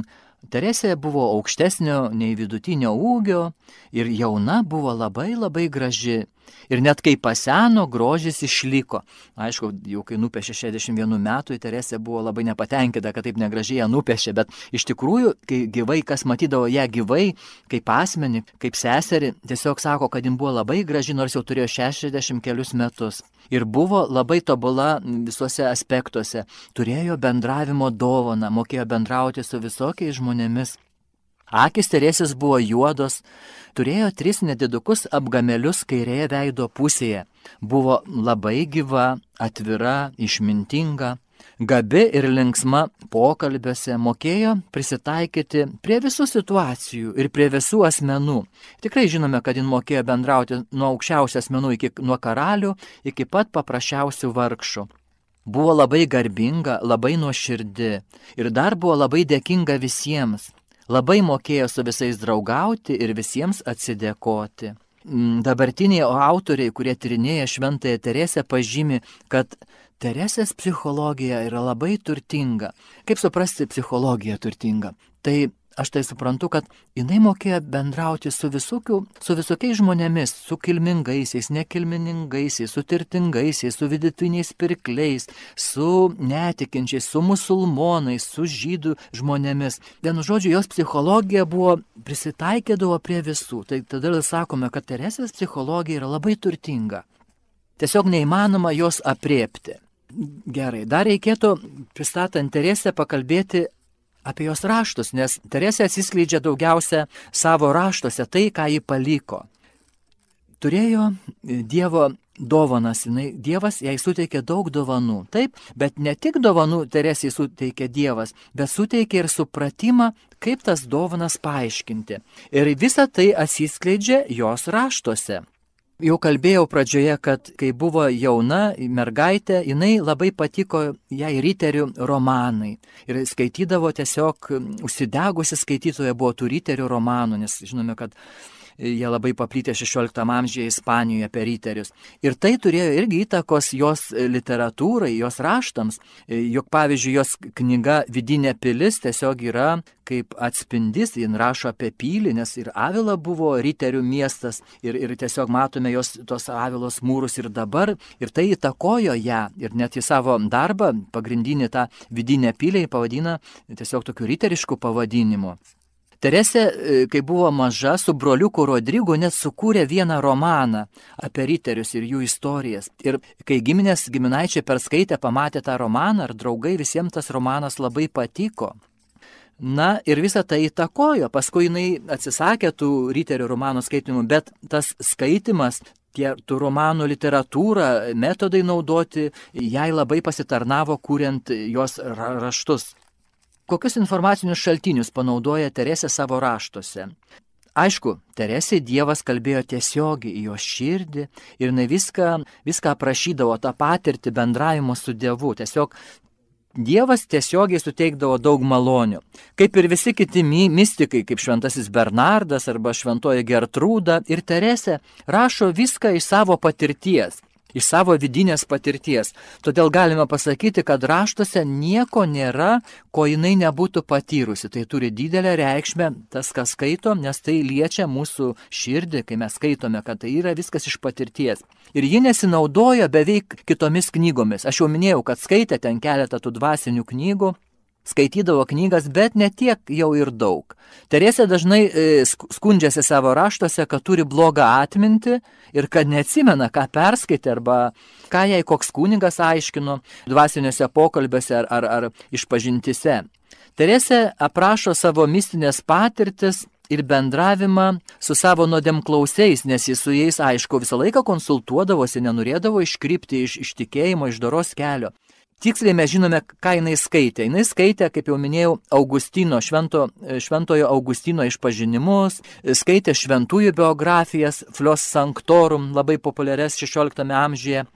Teresė 0.49 0.95
buvo 0.97 1.27
aukštesnio 1.35 2.09
nei 2.15 2.37
vidutinio 2.39 2.95
ūgio 2.95 3.51
ir 3.93 4.09
jauna 4.09 4.63
buvo 4.65 4.95
labai 4.97 5.35
labai 5.37 5.69
graži. 5.69 6.25
Ir 6.69 6.83
net 6.85 7.03
kai 7.05 7.17
paseno, 7.21 7.87
grožis 7.91 8.43
išliko. 8.47 9.03
Aišku, 9.39 9.73
jau 9.89 10.05
kai 10.07 10.19
nupešė 10.21 10.57
61 10.57 11.19
metų, 11.23 11.59
Teresė 11.63 11.99
buvo 12.03 12.23
labai 12.27 12.45
nepatenkinta, 12.49 13.13
kad 13.15 13.27
taip 13.27 13.39
negražiai 13.41 13.83
ją 13.83 13.89
nupešė, 13.93 14.35
bet 14.37 14.53
iš 14.75 14.87
tikrųjų, 14.91 15.35
kai 15.49 15.63
gyvai, 15.73 16.01
kas 16.07 16.27
matydavo 16.29 16.69
ją 16.71 16.87
gyvai, 16.99 17.35
kaip 17.73 17.93
asmenį, 17.93 18.45
kaip 18.63 18.79
seserį, 18.79 19.35
tiesiog 19.49 19.83
sako, 19.83 20.11
kad 20.13 20.27
jin 20.27 20.39
buvo 20.41 20.57
labai 20.61 20.83
graži, 20.89 21.17
nors 21.17 21.37
jau 21.37 21.45
turėjo 21.47 21.69
60 21.79 22.45
kelius 22.45 22.75
metus. 22.75 23.23
Ir 23.51 23.65
buvo 23.65 24.03
labai 24.05 24.43
tobula 24.45 24.99
visuose 25.03 25.65
aspektuose. 25.69 26.45
Turėjo 26.77 27.17
bendravimo 27.21 27.89
dovaną, 27.91 28.51
mokėjo 28.53 28.85
bendrauti 28.89 29.45
su 29.45 29.61
visokiais 29.63 30.19
žmonėmis. 30.21 30.77
Akis 31.51 31.89
Teresės 31.89 32.35
buvo 32.37 32.59
juodos, 32.61 33.23
turėjo 33.73 34.11
tris 34.13 34.43
nedidukus 34.45 35.07
apgamelius 35.13 35.85
kairėje 35.89 36.29
veido 36.29 36.69
pusėje, 36.69 37.25
buvo 37.61 38.03
labai 38.05 38.67
gyva, 38.69 39.17
atvira, 39.41 40.13
išmintinga, 40.19 41.17
gabi 41.59 42.05
ir 42.13 42.29
linksma 42.29 42.89
pokalbiuose, 43.09 43.97
mokėjo 43.97 44.59
prisitaikyti 44.75 45.65
prie 45.81 45.99
visų 46.05 46.29
situacijų 46.29 47.17
ir 47.17 47.31
prie 47.33 47.49
visų 47.49 47.81
asmenų. 47.89 48.43
Tikrai 48.85 49.09
žinome, 49.09 49.41
kad 49.41 49.57
jin 49.57 49.67
mokėjo 49.73 50.05
bendrauti 50.05 50.63
nuo 50.71 50.93
aukščiausių 50.93 51.41
asmenų 51.41 51.75
iki 51.79 51.93
nuo 52.03 52.21
karalių 52.21 52.75
iki 53.09 53.25
pat 53.25 53.49
paprasčiausių 53.57 54.35
vargšų. 54.37 54.89
Buvo 55.49 55.73
labai 55.73 56.05
garbinga, 56.05 56.83
labai 56.85 57.17
nuoširdi 57.17 57.93
ir 58.37 58.51
dar 58.53 58.77
buvo 58.77 58.99
labai 59.01 59.25
dėkinga 59.25 59.79
visiems 59.81 60.51
labai 60.89 61.21
mokėjo 61.25 61.69
su 61.71 61.85
visais 61.87 62.19
draugauti 62.21 62.97
ir 62.97 63.15
visiems 63.17 63.63
atsidėkoti. 63.69 64.75
Mm, 65.09 65.43
dabartiniai 65.47 66.05
autoriai, 66.05 66.73
kurie 66.75 66.95
tyrinėja 66.97 67.47
Šventąją 67.49 68.01
Teresę, 68.03 68.45
pažymi, 68.45 69.03
kad 69.33 69.55
Teresės 69.99 70.53
psichologija 70.55 71.41
yra 71.49 71.63
labai 71.73 71.97
turtinga. 71.99 72.71
Kaip 73.09 73.19
suprasti 73.19 73.67
psichologiją 73.67 74.37
turtinga? 74.39 74.93
Tai 75.27 75.51
aš 75.79 75.91
tai 75.95 76.03
suprantu, 76.07 76.49
kad 76.53 76.67
jinai 76.99 77.21
mokėjo 77.23 77.61
bendrauti 77.73 78.33
su, 78.35 78.51
visokiu, 78.53 79.01
su 79.23 79.37
visokiais 79.39 79.79
žmonėmis, 79.79 80.35
su 80.49 80.59
kilmingaisiais, 80.59 81.51
nekilminingaisiais, 81.55 82.73
su 82.75 82.83
turtingaisiais, 82.83 83.79
su 83.79 83.89
vidutiniais 83.91 84.53
pirkliais, 84.59 85.29
su 85.57 85.89
netikinčiais, 86.19 87.07
su 87.07 87.23
musulmonais, 87.23 88.27
su 88.27 88.47
žydų 88.49 88.97
žmonėmis. 89.21 89.81
Vienu 90.03 90.27
žodžiu, 90.27 90.57
jos 90.57 90.71
psichologija 90.75 91.47
buvo 91.47 91.79
prisitaikydavo 92.05 92.99
prie 92.99 93.23
visų. 93.23 93.63
Tai 93.69 93.83
tada 93.87 94.19
sakome, 94.23 94.73
kad 94.75 94.89
Teresės 94.89 95.35
psichologija 95.37 96.03
yra 96.03 96.15
labai 96.19 96.35
turtinga. 96.37 97.05
Tiesiog 97.79 98.09
neįmanoma 98.11 98.73
jos 98.75 98.99
apriepti. 99.07 99.79
Gerai, 100.49 100.87
dar 100.89 101.05
reikėtų, 101.07 101.51
pristatant 101.95 102.51
Teresę, 102.51 102.95
pakalbėti 102.97 103.67
apie 104.29 104.49
jos 104.49 104.65
raštus, 104.69 105.15
nes 105.17 105.39
Teresė 105.49 105.89
atsiskleidžia 105.89 106.43
daugiausia 106.45 107.07
savo 107.33 107.73
raštuose 107.73 108.29
tai, 108.29 108.49
ką 108.53 108.69
ji 108.75 108.85
paliko. 108.85 109.45
Turėjo 110.61 111.13
Dievo 111.43 112.11
dovanas, 112.39 113.05
jinai, 113.07 113.33
Dievas 113.35 113.81
jai 113.83 113.97
suteikė 113.99 114.43
daug 114.47 114.71
dovanų. 114.75 115.25
Taip, 115.35 115.59
bet 115.79 115.99
ne 115.99 116.15
tik 116.15 116.39
dovanų 116.43 116.85
Teresijai 116.91 117.35
suteikė 117.35 117.89
Dievas, 117.91 118.35
bet 118.55 118.71
suteikė 118.71 119.25
ir 119.25 119.31
supratimą, 119.33 120.13
kaip 120.43 120.63
tas 120.67 120.85
dovanas 120.87 121.39
paaiškinti. 121.43 122.21
Ir 122.55 122.75
visa 122.79 123.07
tai 123.07 123.31
atsiskleidžia 123.35 124.25
jos 124.31 124.69
raštuose. 124.71 125.43
Jau 125.99 126.15
kalbėjau 126.23 126.69
pradžioje, 126.71 127.15
kad 127.19 127.49
kai 127.59 127.73
buvo 127.75 128.05
jauna 128.07 128.69
mergaitė, 128.79 129.65
jinai 129.67 129.97
labai 129.99 130.29
patiko 130.31 130.83
jai 131.11 131.33
riterių 131.43 131.89
romanai. 132.07 132.77
Ir 133.11 133.19
skaitydavo 133.27 133.91
tiesiog, 133.99 134.53
užsidegusi 134.87 135.59
skaitytoja 135.59 136.15
buvo 136.15 136.37
tų 136.39 136.53
riterių 136.53 136.87
romanų, 136.93 137.41
nes 137.43 137.59
žinome, 137.67 137.99
kad 137.99 138.15
jie 138.79 139.11
labai 139.11 139.35
paplytė 139.37 139.75
16 139.77 140.23
amžiuje 140.23 140.69
Ispanijoje 140.71 141.29
per 141.35 141.47
riterius. 141.49 141.93
Ir 142.23 142.39
tai 142.39 142.57
turėjo 142.63 142.95
irgi 143.01 143.23
įtakos 143.27 143.73
jos 143.77 144.09
literatūrai, 144.15 145.13
jos 145.19 145.41
raštams, 145.45 146.01
juk 146.29 146.71
pavyzdžiui, 146.73 147.15
jos 147.19 147.37
knyga 147.59 148.03
Vidinė 148.09 148.55
pilis 148.59 149.01
tiesiog 149.03 149.43
yra 149.51 149.71
kaip 150.09 150.35
atspindys, 150.41 151.15
jin 151.21 151.37
rašo 151.39 151.73
apie 151.73 151.91
pylį, 151.93 152.33
nes 152.39 152.55
ir 152.61 152.71
Avila 152.73 153.19
buvo 153.21 153.53
riterių 153.61 154.03
miestas 154.05 154.63
ir, 154.85 154.97
ir 154.97 155.15
tiesiog 155.21 155.53
matome 155.53 155.93
jos 155.93 156.15
tos 156.29 156.49
Avilos 156.53 157.03
mūrus 157.05 157.39
ir 157.41 157.51
dabar, 157.53 157.95
ir 158.23 158.33
tai 158.33 158.49
įtakojo 158.55 159.17
ją 159.19 159.43
ir 159.61 159.77
net 159.77 159.99
į 159.99 160.05
savo 160.05 160.39
darbą 160.41 160.95
pagrindinį 161.13 161.73
tą 161.75 161.89
vidinę 162.15 162.55
pylį 162.57 162.87
pavadina 162.89 163.39
tiesiog 163.69 164.09
tokiu 164.09 164.31
riterišku 164.33 164.81
pavadinimu. 164.81 165.59
Teresė, 166.19 166.63
e, 166.67 167.07
kai 167.07 167.21
buvo 167.23 167.51
maža, 167.55 167.95
su 167.99 168.13
broliuku 168.13 168.65
Rodrygu 168.67 169.15
net 169.15 169.37
sukūrė 169.37 169.85
vieną 169.87 170.17
romaną 170.21 170.87
apie 171.23 171.47
riterius 171.47 171.95
ir 171.95 172.09
jų 172.11 172.25
istorijas. 172.27 172.91
Ir 173.07 173.21
kai 173.47 173.61
giminės 173.63 174.09
giminaičiai 174.11 174.65
perskaitė, 174.67 175.21
pamatė 175.23 175.63
tą 175.63 175.77
romaną, 175.79 176.27
ar 176.27 176.35
draugai 176.35 176.75
visiems 176.81 177.15
tas 177.15 177.31
romanas 177.31 177.79
labai 177.79 178.09
patiko. 178.09 178.75
Na 179.59 180.01
ir 180.07 180.19
visa 180.23 180.43
tai 180.43 180.65
įtakojo, 180.67 181.31
paskui 181.31 181.67
jinai 181.67 181.87
atsisakė 182.11 182.73
tų 182.75 182.91
riterių 183.15 183.47
romanų 183.51 183.83
skaitimų, 183.87 184.27
bet 184.27 184.51
tas 184.71 184.93
skaitimas, 184.99 185.83
tie 186.15 186.35
tų 186.35 186.59
romanų 186.63 187.07
literatūra, 187.15 187.89
metodai 188.15 188.65
naudoti, 188.67 189.31
jai 189.55 189.91
labai 189.95 190.19
pasitarnavo, 190.23 190.99
kuriant 190.99 191.51
jos 191.51 191.99
raštus. 192.03 192.95
Kokius 193.69 193.99
informacinius 194.01 194.63
šaltinius 194.65 195.11
panaudoja 195.13 195.69
Teresė 195.69 196.09
savo 196.09 196.39
raštuose? 196.41 197.03
Aišku, 197.77 198.15
Teresė 198.33 198.79
Dievas 198.81 199.21
kalbėjo 199.21 199.61
tiesiogiai 199.75 200.39
į 200.41 200.45
jo 200.47 200.55
širdį 200.57 201.25
ir 201.61 201.67
jinai 201.67 201.85
viską, 201.91 202.31
viską 202.65 202.95
aprašydavo, 202.97 203.59
tą 203.61 203.75
patirtį 203.77 204.33
bendravimo 204.39 204.97
su 204.97 205.13
Dievu. 205.13 205.53
Tiesiog 205.59 205.93
Dievas 206.89 207.27
tiesiogiai 207.29 207.83
suteikdavo 207.83 208.39
daug 208.41 208.65
malonių. 208.65 209.21
Kaip 209.61 209.77
ir 209.77 209.91
visi 209.93 210.15
kiti 210.17 210.47
mystikai, 210.49 211.21
kaip 211.29 211.45
šventasis 211.45 211.93
Bernardas 211.93 212.71
arba 212.73 212.97
šventoji 212.97 213.45
Gertrūda 213.53 214.23
ir 214.33 214.41
Teresė, 214.49 215.03
rašo 215.29 215.69
viską 215.77 216.17
iš 216.17 216.25
savo 216.25 216.57
patirties 216.57 217.43
iš 217.77 217.89
savo 217.89 218.17
vidinės 218.19 218.65
patirties. 218.69 219.35
Todėl 219.65 219.91
galime 219.93 220.27
pasakyti, 220.31 220.85
kad 220.87 221.05
raštuose 221.05 221.65
nieko 221.69 222.25
nėra, 222.29 222.79
ko 223.11 223.27
jinai 223.29 223.55
nebūtų 223.61 224.05
patyrusi. 224.09 224.71
Tai 224.73 224.85
turi 224.89 225.11
didelę 225.13 225.57
reikšmę 225.61 226.11
tas, 226.33 226.53
kas 226.57 226.75
skaito, 226.77 227.15
nes 227.19 227.41
tai 227.45 227.61
liečia 227.67 228.09
mūsų 228.09 228.55
širdį, 228.71 229.25
kai 229.29 229.41
mes 229.41 229.55
skaitome, 229.61 230.03
kad 230.07 230.23
tai 230.25 230.35
yra 230.39 230.57
viskas 230.59 230.89
iš 230.89 230.99
patirties. 231.03 231.65
Ir 231.97 232.05
ji 232.05 232.21
nesinaudoja 232.25 233.09
beveik 233.13 233.63
kitomis 233.69 234.13
knygomis. 234.15 234.67
Aš 234.69 234.83
jau 234.83 234.91
minėjau, 234.93 235.23
kad 235.25 235.41
skaitė 235.41 235.81
ten 235.83 236.01
keletą 236.05 236.41
tų 236.43 236.55
dvasinių 236.59 237.05
knygų, 237.09 237.55
skaitydavo 238.09 238.65
knygas, 238.69 239.09
bet 239.13 239.37
ne 239.37 239.51
tiek 239.51 239.81
jau 239.93 240.13
ir 240.17 240.31
daug. 240.33 240.77
Teresė 241.13 241.49
dažnai 241.51 241.83
e, 241.87 242.25
skundžiasi 242.25 243.05
savo 243.05 243.35
raštuose, 243.37 243.85
kad 243.89 244.05
turi 244.05 244.25
blogą 244.25 244.65
atmintį 244.85 245.41
ir 245.73 245.89
kad 245.93 246.09
neatsimena, 246.09 246.71
ką 246.73 246.87
perskaitė 246.93 247.57
arba 247.57 247.79
ką 248.33 248.45
jai 248.53 248.63
koks 248.67 248.93
kunigas 248.95 249.41
aiškino 249.41 250.01
dvasiniuose 250.29 250.89
pokalbiuose 250.95 251.61
ar, 251.63 251.69
ar, 251.71 251.89
ar 251.89 252.09
išpažintise. 252.35 253.23
Teresė 253.79 254.33
aprašo 254.43 254.95
savo 254.99 255.27
mistinės 255.31 255.81
patirtis 255.87 256.65
ir 256.91 257.05
bendravimą 257.07 258.01
su 258.21 258.35
savo 258.35 258.67
nuodėmklausiais, 258.67 259.65
nes 259.69 259.89
jis 259.91 260.03
su 260.03 260.15
jais, 260.17 260.41
aišku, 260.41 260.81
visą 260.83 260.99
laiką 260.99 261.23
konsultuodavosi, 261.27 262.23
nenorėdavo 262.25 262.83
iškrypti 262.83 263.45
iš, 263.47 263.59
iš 263.65 263.75
tikėjimo, 263.79 264.31
iš 264.33 264.41
doros 264.43 264.75
kelio. 264.79 265.13
Tiksliai 265.59 265.91
mes 265.99 266.13
žinome, 266.13 266.39
ką 266.63 266.77
jinai 266.77 266.93
skaitė. 266.95 267.49
Jinai 267.49 267.65
skaitė, 267.67 268.07
kaip 268.15 268.29
jau 268.31 268.37
minėjau, 268.39 268.77
Augustino, 268.95 269.59
švento, 269.59 270.05
šventojo 270.39 270.87
Augustino 270.87 271.43
išpažinimus, 271.49 272.39
skaitė 272.79 273.11
šventųjų 273.19 273.75
biografijas, 273.75 274.63
Flios 274.77 275.03
Sanctorum, 275.03 275.91
labai 275.99 276.21
populiarias 276.23 276.79
16 276.79 277.27
amžiuje. 277.43 277.89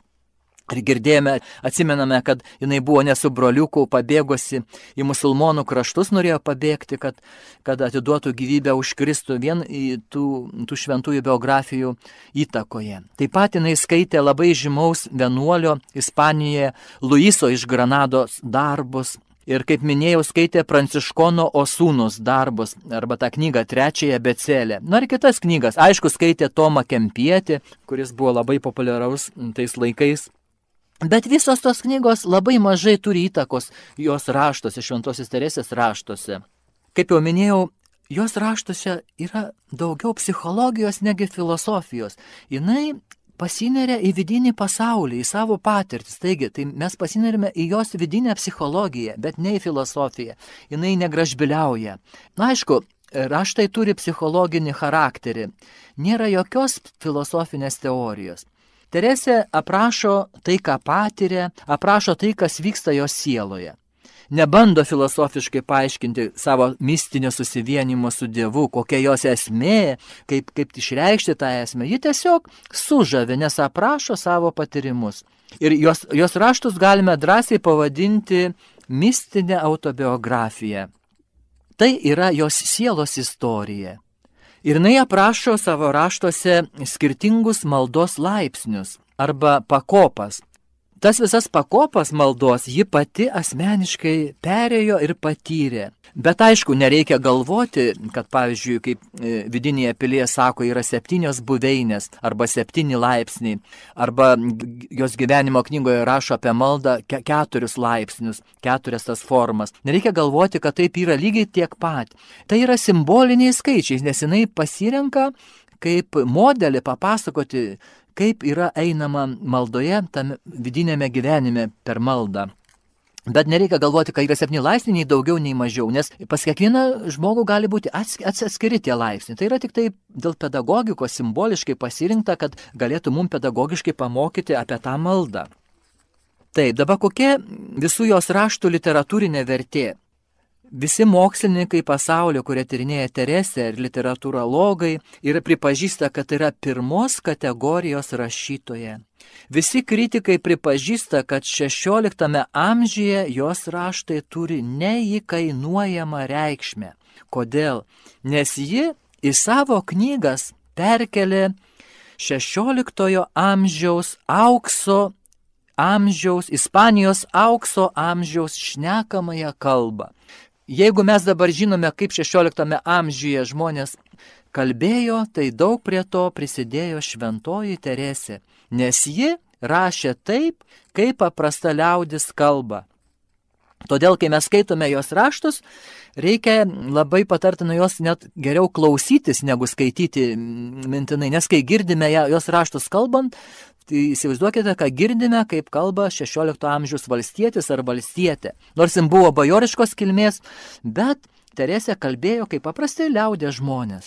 Ir 0.70 0.81
girdėjome, 0.87 1.35
atsimename, 1.66 2.20
kad 2.25 2.44
jinai 2.62 2.79
buvo 2.85 3.03
nesu 3.05 3.33
broliuku, 3.35 3.85
pabėgusi 3.90 4.62
į 4.96 5.07
musulmonų 5.09 5.64
kraštus, 5.68 6.12
norėjo 6.14 6.38
pabėgti, 6.44 6.96
kad, 7.03 7.18
kad 7.66 7.83
atiduotų 7.83 8.33
gyvybę 8.38 8.77
už 8.79 8.94
Kristų 8.96 9.40
vien 9.42 9.64
į 9.66 9.98
tų, 10.12 10.27
tų 10.70 10.79
šventųjų 10.85 11.25
biografijų 11.27 11.96
įtakoje. 12.44 13.03
Taip 13.20 13.35
pat 13.35 13.59
jinai 13.59 13.75
skaitė 13.77 14.22
labai 14.22 14.53
žymaus 14.57 15.09
vienuolio 15.11 15.77
Ispanijoje 15.98 16.72
Luiso 17.03 17.51
iš 17.53 17.66
Granados 17.68 18.38
darbus. 18.42 19.18
Ir 19.42 19.64
kaip 19.66 19.83
minėjau, 19.83 20.20
skaitė 20.22 20.62
Pranciškono 20.62 21.48
Osūnus 21.59 22.20
darbus, 22.22 22.77
arba 22.94 23.16
tą 23.18 23.33
knygą 23.35 23.64
trečiąją 23.66 24.20
becelę. 24.22 24.79
Na 24.87 25.01
ir 25.03 25.09
kitas 25.11 25.42
knygas. 25.42 25.75
Aišku, 25.75 26.12
skaitė 26.14 26.46
Tomą 26.46 26.85
Kempietį, 26.87 27.59
kuris 27.90 28.14
buvo 28.14 28.37
labai 28.38 28.61
populiaraus 28.62 29.33
tais 29.57 29.75
laikais. 29.75 30.29
Bet 31.03 31.27
visos 31.27 31.61
tos 31.61 31.83
knygos 31.83 32.23
labai 32.25 32.61
mažai 32.62 32.95
turi 33.03 33.27
įtakos 33.27 33.71
jos 33.99 34.29
raštuose, 34.31 34.83
šventosios 34.83 35.31
teresės 35.33 35.73
raštuose. 35.75 36.38
Kaip 36.95 37.11
jau 37.11 37.19
minėjau, 37.25 37.73
jos 38.12 38.37
raštuose 38.38 39.01
yra 39.19 39.49
daugiau 39.73 40.15
psichologijos 40.15 41.01
negi 41.03 41.27
filosofijos. 41.27 42.15
Jis 42.53 42.95
pasineria 43.43 43.99
į 43.99 44.12
vidinį 44.15 44.53
pasaulį, 44.55 45.19
į 45.19 45.27
savo 45.27 45.59
patirtis. 45.59 46.21
Taigi, 46.23 46.53
tai 46.55 46.69
mes 46.69 46.95
pasinerime 46.97 47.51
į 47.51 47.69
jos 47.73 47.97
vidinę 47.99 48.37
psichologiją, 48.38 49.17
bet 49.19 49.38
ne 49.43 49.57
į 49.57 49.62
filosofiją. 49.65 50.37
Jis 50.71 50.83
negražbiliauja. 51.03 51.97
Na 52.38 52.53
aišku, 52.53 52.83
raštai 53.12 53.67
turi 53.69 53.97
psichologinį 53.99 54.77
charakterį. 54.79 55.51
Nėra 55.99 56.31
jokios 56.31 56.79
filosofinės 57.03 57.83
teorijos. 57.83 58.47
Teresė 58.93 59.43
aprašo 59.53 60.17
tai, 60.45 60.59
ką 60.61 60.77
patiria, 60.85 61.49
aprašo 61.67 62.15
tai, 62.19 62.35
kas 62.37 62.61
vyksta 62.61 62.93
jos 62.93 63.15
sieloje. 63.17 63.73
Nebando 64.33 64.85
filosofiškai 64.85 65.61
paaiškinti 65.69 66.31
savo 66.37 66.71
mistinio 66.81 67.31
susivienimo 67.31 68.11
su 68.11 68.27
Dievu, 68.27 68.69
kokia 68.73 69.01
jos 69.03 69.25
esmė, 69.29 69.99
kaip, 70.29 70.53
kaip 70.57 70.73
išreikšti 70.81 71.35
tą 71.37 71.51
esmę. 71.65 71.89
Ji 71.89 71.99
tiesiog 72.07 72.49
sužavė, 72.73 73.37
nes 73.37 73.59
aprašo 73.61 74.17
savo 74.17 74.53
patyrimus. 74.57 75.23
Ir 75.61 75.77
jos, 75.77 76.07
jos 76.13 76.37
raštus 76.41 76.79
galime 76.81 77.17
drąsiai 77.17 77.61
pavadinti 77.61 78.47
mistinę 78.89 79.61
autobiografiją. 79.61 80.87
Tai 81.77 81.93
yra 82.05 82.31
jos 82.33 82.55
sielos 82.55 83.19
istorija. 83.19 83.99
Ir 84.62 84.77
jinai 84.79 84.98
aprašo 85.03 85.57
savo 85.59 85.92
raštuose 85.92 86.62
skirtingus 86.87 87.64
maldos 87.64 88.18
laipsnius 88.18 88.98
arba 89.16 89.61
pakopas. 89.61 90.42
Tas 91.03 91.19
visas 91.21 91.49
pakopas 91.49 92.12
maldos 92.15 92.69
ji 92.71 92.85
pati 92.87 93.25
asmeniškai 93.27 94.37
perėjo 94.38 95.01
ir 95.03 95.17
patyrė. 95.19 95.88
Bet 96.15 96.45
aišku, 96.47 96.77
nereikia 96.79 97.17
galvoti, 97.19 97.88
kad 98.15 98.29
pavyzdžiui, 98.31 98.77
kaip 98.85 99.01
e, 99.19 99.33
vidinėje 99.51 99.97
pilyje 99.99 100.29
sako, 100.31 100.62
yra 100.69 100.85
septynios 100.87 101.41
buveinės 101.43 102.07
arba 102.23 102.47
septyni 102.47 103.01
laipsniai, 103.01 103.59
arba 103.97 104.37
jos 104.95 105.17
gyvenimo 105.19 105.65
knygoje 105.67 106.05
rašo 106.07 106.37
apie 106.37 106.55
maldą 106.55 106.99
keturis 107.11 107.75
laipsnius, 107.83 108.38
keturias 108.62 109.09
tas 109.09 109.25
formas. 109.27 109.75
Nereikia 109.83 110.15
galvoti, 110.15 110.62
kad 110.62 110.79
taip 110.79 111.03
yra 111.03 111.19
lygiai 111.19 111.51
tiek 111.51 111.75
pat. 111.83 112.15
Tai 112.47 112.61
yra 112.62 112.79
simboliniai 112.79 113.57
skaičiai, 113.57 114.05
nes 114.07 114.23
jinai 114.23 114.45
pasirenka 114.47 115.33
kaip 115.83 116.23
modelį 116.31 116.83
papasakoti 116.87 117.65
kaip 118.18 118.44
yra 118.46 118.70
einama 118.79 119.27
maldoje, 119.27 120.03
tam 120.12 120.37
vidinėme 120.44 121.09
gyvenime 121.12 121.70
per 121.85 122.01
maldą. 122.01 122.51
Bet 123.22 123.46
nereikia 123.46 123.79
galvoti, 123.79 124.11
kad 124.11 124.27
yra 124.27 124.35
septyni 124.35 124.59
laipsniai, 124.59 124.96
nei 124.96 125.07
daugiau, 125.07 125.37
nei 125.38 125.55
mažiau, 125.55 125.87
nes 125.94 126.09
pas 126.27 126.42
kiekvieną 126.42 127.12
žmogų 127.14 127.44
gali 127.46 127.68
būti 127.70 127.92
atskiri 127.94 128.81
tie 128.83 128.96
laipsniai. 128.98 129.38
Tai 129.38 129.46
yra 129.46 129.61
tik 129.62 129.70
tai 129.77 129.85
dėl 130.11 130.35
pedagogikos 130.35 131.14
simboliškai 131.20 131.77
pasirinkta, 131.79 132.35
kad 132.40 132.59
galėtų 132.75 133.14
mums 133.14 133.31
pedagogiškai 133.31 133.94
pamokyti 133.94 134.59
apie 134.59 134.81
tą 134.83 134.96
maldą. 134.98 135.46
Taip, 136.53 136.75
dabar 136.77 136.98
kokia 136.98 137.37
visų 137.79 138.11
jos 138.11 138.27
raštų 138.35 138.75
literatūrinė 138.75 139.46
vertė? 139.46 139.92
Visi 140.73 141.05
mokslininkai 141.05 141.83
pasaulio, 141.85 142.41
kurie 142.49 142.63
tyrinėja 142.65 143.11
Teresę 143.13 143.67
ir 143.69 143.81
literatūrologai, 143.85 144.95
yra 145.21 145.43
pripažįsta, 145.45 146.09
kad 146.09 146.31
tai 146.31 146.39
yra 146.39 146.49
pirmos 146.49 147.19
kategorijos 147.21 148.15
rašytoja. 148.17 148.95
Visi 149.53 149.83
kritikai 149.85 150.39
pripažįsta, 150.41 151.27
kad 151.29 151.45
XVI 151.45 152.47
amžiuje 152.57 153.27
jos 153.37 153.69
raštai 153.69 154.23
turi 154.33 154.63
neįkainuojamą 154.65 156.25
reikšmę. 156.33 156.95
Kodėl? 157.29 157.85
Nes 158.25 158.57
ji 158.57 158.95
į 159.21 159.37
savo 159.37 159.83
knygas 159.85 160.55
perkelė 160.73 161.51
16 162.17 163.27
amžiaus 163.37 164.17
aukso 164.25 165.13
amžiaus, 165.77 166.49
Ispanijos 166.49 167.27
aukso 167.33 167.91
amžiaus 167.95 168.57
šnekamąją 168.57 169.53
kalbą. 169.59 170.13
Jeigu 170.73 171.03
mes 171.05 171.21
dabar 171.21 171.51
žinome, 171.53 171.91
kaip 171.93 172.15
16 172.17 172.79
amžiuje 172.81 173.43
žmonės 173.51 173.91
kalbėjo, 174.57 175.19
tai 175.29 175.51
daug 175.53 175.83
prie 175.85 176.01
to 176.01 176.23
prisidėjo 176.33 177.03
šventoji 177.05 177.77
Teresė, 177.77 178.39
nes 178.73 179.03
ji 179.05 179.35
rašė 179.61 180.15
taip, 180.25 180.65
kaip 180.97 181.21
paprasta 181.21 181.75
liaudis 181.77 182.31
kalba. 182.33 182.87
Todėl, 183.91 184.17
kai 184.17 184.31
mes 184.33 184.47
skaitome 184.47 184.87
jos 184.93 185.11
raštus, 185.13 185.61
reikia 186.17 186.63
labai 186.65 187.25
patartina 187.29 187.75
jos 187.77 187.99
net 188.01 188.29
geriau 188.39 188.71
klausytis, 188.71 189.43
negu 189.45 189.67
skaityti 189.69 190.31
mintinai, 190.39 191.33
nes 191.35 191.49
kai 191.51 191.61
girdime 191.67 192.09
jos 192.13 192.49
raštus 192.49 192.89
kalbant, 192.93 193.37
įsivaizduokite, 193.93 194.75
ką 194.79 194.89
girdime, 194.97 195.43
kaip 195.49 195.69
kalba 195.75 196.09
16 196.13 196.69
amžiaus 196.73 197.07
valstietis 197.13 197.71
ar 197.75 197.85
valstietė. 197.87 198.57
Nors 198.79 198.97
jis 198.97 199.11
buvo 199.13 199.33
bajoriškos 199.37 199.95
kilmės, 199.99 200.41
bet 200.83 201.29
Teresė 201.53 201.99
kalbėjo 202.01 202.47
kaip 202.49 202.63
paprastai 202.65 203.11
liaudė 203.13 203.51
žmonės. 203.53 204.07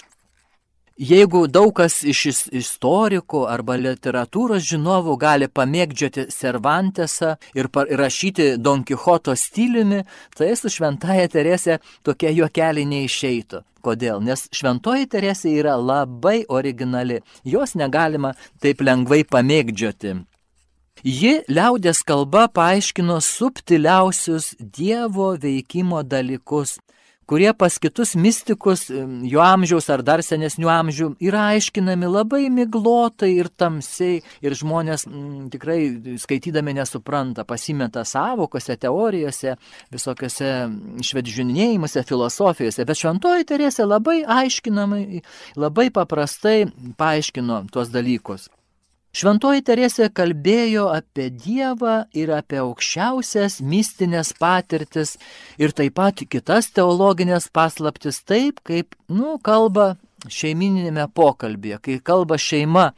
Jeigu 0.95 1.41
daug 1.51 1.73
kas 1.75 1.97
iš 2.07 2.21
istorikų 2.55 3.41
arba 3.51 3.75
literatūros 3.75 4.63
žinovų 4.63 5.17
gali 5.19 5.49
pamėgdžioti 5.51 6.29
Cervantesą 6.31 7.33
ir 7.53 7.67
rašyti 7.99 8.53
Don 8.57 8.85
Quixoto 8.87 9.35
stiliumi, 9.35 10.05
tai 10.37 10.53
su 10.55 10.71
šventaja 10.71 11.27
Teresė 11.27 11.81
tokie 12.01 12.31
juokeliai 12.31 12.87
neišeitų. 12.87 13.59
Kodėl? 13.85 14.21
Nes 14.25 14.47
šventoji 14.55 15.09
Teresė 15.11 15.53
yra 15.61 15.75
labai 15.77 16.39
originali, 16.49 17.21
jos 17.45 17.75
negalima 17.77 18.33
taip 18.63 18.81
lengvai 18.81 19.21
pamėgdžioti. 19.29 20.15
Ji 21.05 21.33
liaudės 21.51 21.99
kalba 22.07 22.47
paaiškino 22.49 23.19
subtiliausius 23.21 24.53
Dievo 24.57 25.33
veikimo 25.37 26.01
dalykus 26.01 26.79
kurie 27.29 27.53
pas 27.57 27.77
kitus 27.81 28.15
mystikus 28.15 28.87
jo 29.23 29.41
amžiaus 29.41 29.89
ar 29.93 30.03
dar 30.05 30.23
senesnių 30.25 30.69
amžių 30.71 31.09
yra 31.25 31.49
aiškinami 31.55 32.09
labai 32.09 32.43
miglotai 32.53 33.31
ir 33.39 33.49
tamsiai 33.49 34.21
ir 34.45 34.57
žmonės 34.57 35.07
m, 35.09 35.47
tikrai 35.53 35.79
skaitydami 36.21 36.75
nesupranta, 36.77 37.45
pasimeta 37.47 38.05
savokose, 38.07 38.77
teorijose, 38.81 39.55
visokiose 39.93 40.51
švedžiūnėjimuose, 41.05 42.05
filosofijose, 42.07 42.85
bet 42.85 43.01
šventoji 43.01 43.47
Teresė 43.49 43.85
labai 43.87 44.21
aiškinamai, 44.25 45.21
labai 45.59 45.89
paprastai 45.93 46.65
paaiškino 46.97 47.65
tuos 47.73 47.91
dalykus. 47.93 48.49
Šventoji 49.15 49.61
Teresė 49.63 50.09
kalbėjo 50.11 50.89
apie 50.91 51.29
Dievą 51.31 52.01
ir 52.19 52.33
apie 52.35 52.57
aukščiausias 52.59 53.61
mistinės 53.63 54.33
patirtis 54.35 55.13
ir 55.55 55.71
taip 55.71 55.93
pat 55.95 56.19
kitas 56.27 56.67
teologinės 56.75 57.47
paslaptis 57.47 58.19
taip, 58.27 58.59
kaip, 58.67 58.97
nu, 59.07 59.37
kalba 59.39 59.93
šeimininėme 60.27 61.05
pokalbėje, 61.15 61.77
kai 61.85 61.95
kalba 62.03 62.35
šeima, 62.35 62.89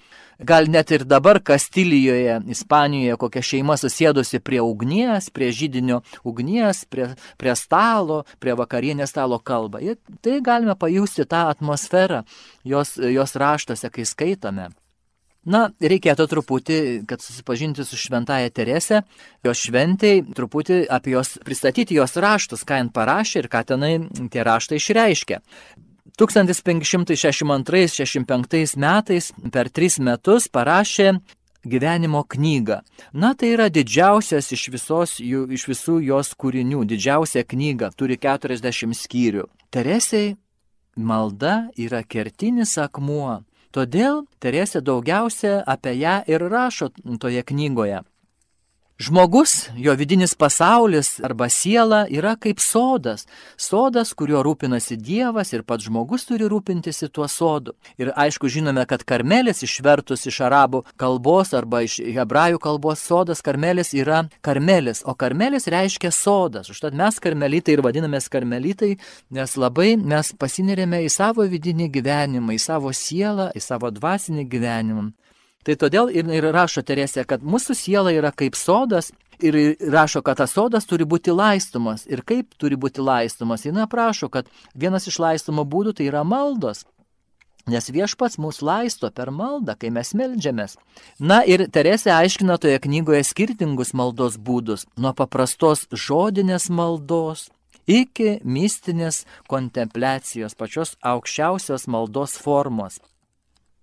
gal 0.41 0.65
net 0.73 0.95
ir 0.95 1.05
dabar 1.05 1.37
Kastilijoje, 1.37 2.39
Ispanijoje, 2.49 3.19
kokia 3.21 3.45
šeima 3.51 3.77
susėdusi 3.77 4.41
prie 4.41 4.63
ugnies, 4.65 5.29
prie 5.29 5.51
žydinio 5.53 6.01
ugnies, 6.25 6.81
prie, 6.89 7.11
prie 7.37 7.53
stalo, 7.61 8.23
prie 8.41 8.57
vakarienės 8.57 9.13
stalo 9.13 9.37
kalba. 9.37 9.85
Ir 9.85 10.01
tai 10.25 10.41
galime 10.41 10.73
pajusti 10.81 11.29
tą 11.29 11.45
atmosferą 11.53 12.23
jos, 12.65 12.97
jos 12.97 13.37
raštuose, 13.37 13.93
kai 13.93 14.09
skaitome. 14.15 14.71
Na, 15.47 15.69
reikėtų 15.79 16.25
truputį, 16.27 17.07
kad 17.07 17.23
susipažinti 17.23 17.85
su 17.87 17.95
šventaja 17.95 18.51
Terese, 18.51 19.07
jos 19.47 19.55
šventai, 19.63 20.19
truputį 20.35 20.91
apie 20.91 21.15
jos 21.15 21.39
pristatyti 21.45 21.95
jos 21.95 22.19
raštus, 22.19 22.67
ką 22.67 22.75
jin 22.81 22.89
parašė 22.91 23.39
ir 23.39 23.47
ką 23.53 23.61
tenai 23.71 23.93
tie 24.33 24.41
raštai 24.43 24.75
išreiškia. 24.81 25.37
1562-65 26.17 28.77
metais 28.81 29.31
per 29.53 29.69
tris 29.69 29.99
metus 30.03 30.47
parašė 30.51 31.13
gyvenimo 31.67 32.23
knygą. 32.27 32.81
Na, 33.13 33.33
tai 33.37 33.47
yra 33.55 33.69
didžiausias 33.69 34.51
iš, 34.51 34.69
visos, 34.73 35.19
iš 35.21 35.67
visų 35.69 36.01
jos 36.03 36.33
kūrinių, 36.35 36.85
didžiausia 36.89 37.43
knyga, 37.47 37.91
turi 37.95 38.17
40 38.19 38.93
skyrių. 38.97 39.45
Teresiai 39.71 40.35
malda 40.97 41.69
yra 41.77 42.03
kertinis 42.03 42.77
akmuo 42.81 43.43
Todėl 43.75 44.23
Teresė 44.43 44.81
daugiausia 44.81 45.63
apie 45.65 45.95
ją 45.99 46.21
ir 46.27 46.45
rašo 46.51 46.89
toje 47.19 47.43
knygoje. 47.43 48.03
Žmogus, 48.99 49.69
jo 49.75 49.93
vidinis 49.93 50.31
pasaulis 50.35 51.19
arba 51.21 51.45
siela 51.49 52.07
yra 52.09 52.31
kaip 52.35 52.57
sodas. 52.57 53.27
Sodas, 53.53 54.15
kuriuo 54.17 54.39
rūpinasi 54.41 54.95
Dievas 54.97 55.53
ir 55.53 55.61
pats 55.69 55.85
žmogus 55.85 56.25
turi 56.25 56.47
rūpintis 56.49 57.03
tuo 57.13 57.27
sodu. 57.29 57.75
Ir 58.01 58.09
aišku, 58.17 58.49
žinome, 58.49 58.87
kad 58.89 59.03
karmelis 59.05 59.61
išvertus 59.61 60.25
iš 60.31 60.39
arabų 60.47 60.81
kalbos 60.97 61.53
arba 61.53 61.83
iš 61.85 61.99
hebrajų 62.15 62.57
kalbos 62.63 63.05
sodas 63.05 63.45
karmelis 63.45 63.93
yra 63.93 64.23
karmelis, 64.41 65.03
o 65.05 65.13
karmelis 65.13 65.69
reiškia 65.69 66.09
sodas. 66.09 66.73
Užtat 66.73 66.97
mes 66.97 67.21
karmelitai 67.21 67.77
ir 67.77 67.85
vadinamės 67.85 68.31
karmelitai, 68.33 68.95
nes 69.29 69.55
labai 69.61 69.91
mes 70.01 70.33
pasinerėme 70.41 71.03
į 71.05 71.13
savo 71.13 71.45
vidinį 71.45 71.91
gyvenimą, 71.99 72.57
į 72.57 72.65
savo 72.65 72.89
sielą, 72.89 73.51
į 73.53 73.61
savo 73.61 73.93
dvasinį 73.93 74.49
gyvenimą. 74.49 75.11
Tai 75.67 75.75
todėl 75.75 76.07
ir, 76.15 76.27
ir 76.31 76.45
rašo 76.55 76.79
Teresė, 76.87 77.25
kad 77.27 77.41
mūsų 77.43 77.75
siela 77.75 78.13
yra 78.15 78.31
kaip 78.31 78.55
sodas 78.55 79.11
ir 79.43 79.75
rašo, 79.83 80.21
kad 80.23 80.39
tas 80.39 80.53
sodas 80.55 80.87
turi 80.87 81.03
būti 81.03 81.33
laistomas. 81.35 82.05
Ir 82.07 82.23
kaip 82.23 82.55
turi 82.55 82.77
būti 82.79 83.03
laistomas? 83.03 83.65
Jis 83.67 83.75
aprašo, 83.83 84.29
kad 84.31 84.47
vienas 84.73 85.09
iš 85.11 85.19
laistomo 85.19 85.67
būdų 85.67 85.97
tai 85.97 86.07
yra 86.07 86.23
maldos. 86.23 86.85
Nes 87.67 87.89
viešpats 87.91 88.39
mūsų 88.39 88.63
laisto 88.63 89.09
per 89.11 89.27
maldą, 89.35 89.75
kai 89.75 89.91
mes 89.91 90.13
melžiamės. 90.15 90.77
Na 91.19 91.41
ir 91.43 91.65
Teresė 91.67 92.13
aiškina 92.15 92.55
toje 92.63 92.79
knygoje 92.79 93.25
skirtingus 93.27 93.91
maldos 93.91 94.39
būdus. 94.39 94.87
Nuo 94.95 95.11
paprastos 95.11 95.83
žodinės 95.91 96.69
maldos 96.71 97.49
iki 97.87 98.37
mistinės 98.47 99.25
kontempliacijos, 99.51 100.55
pačios 100.55 100.95
aukščiausios 101.03 101.89
maldos 101.91 102.39
formos. 102.39 103.01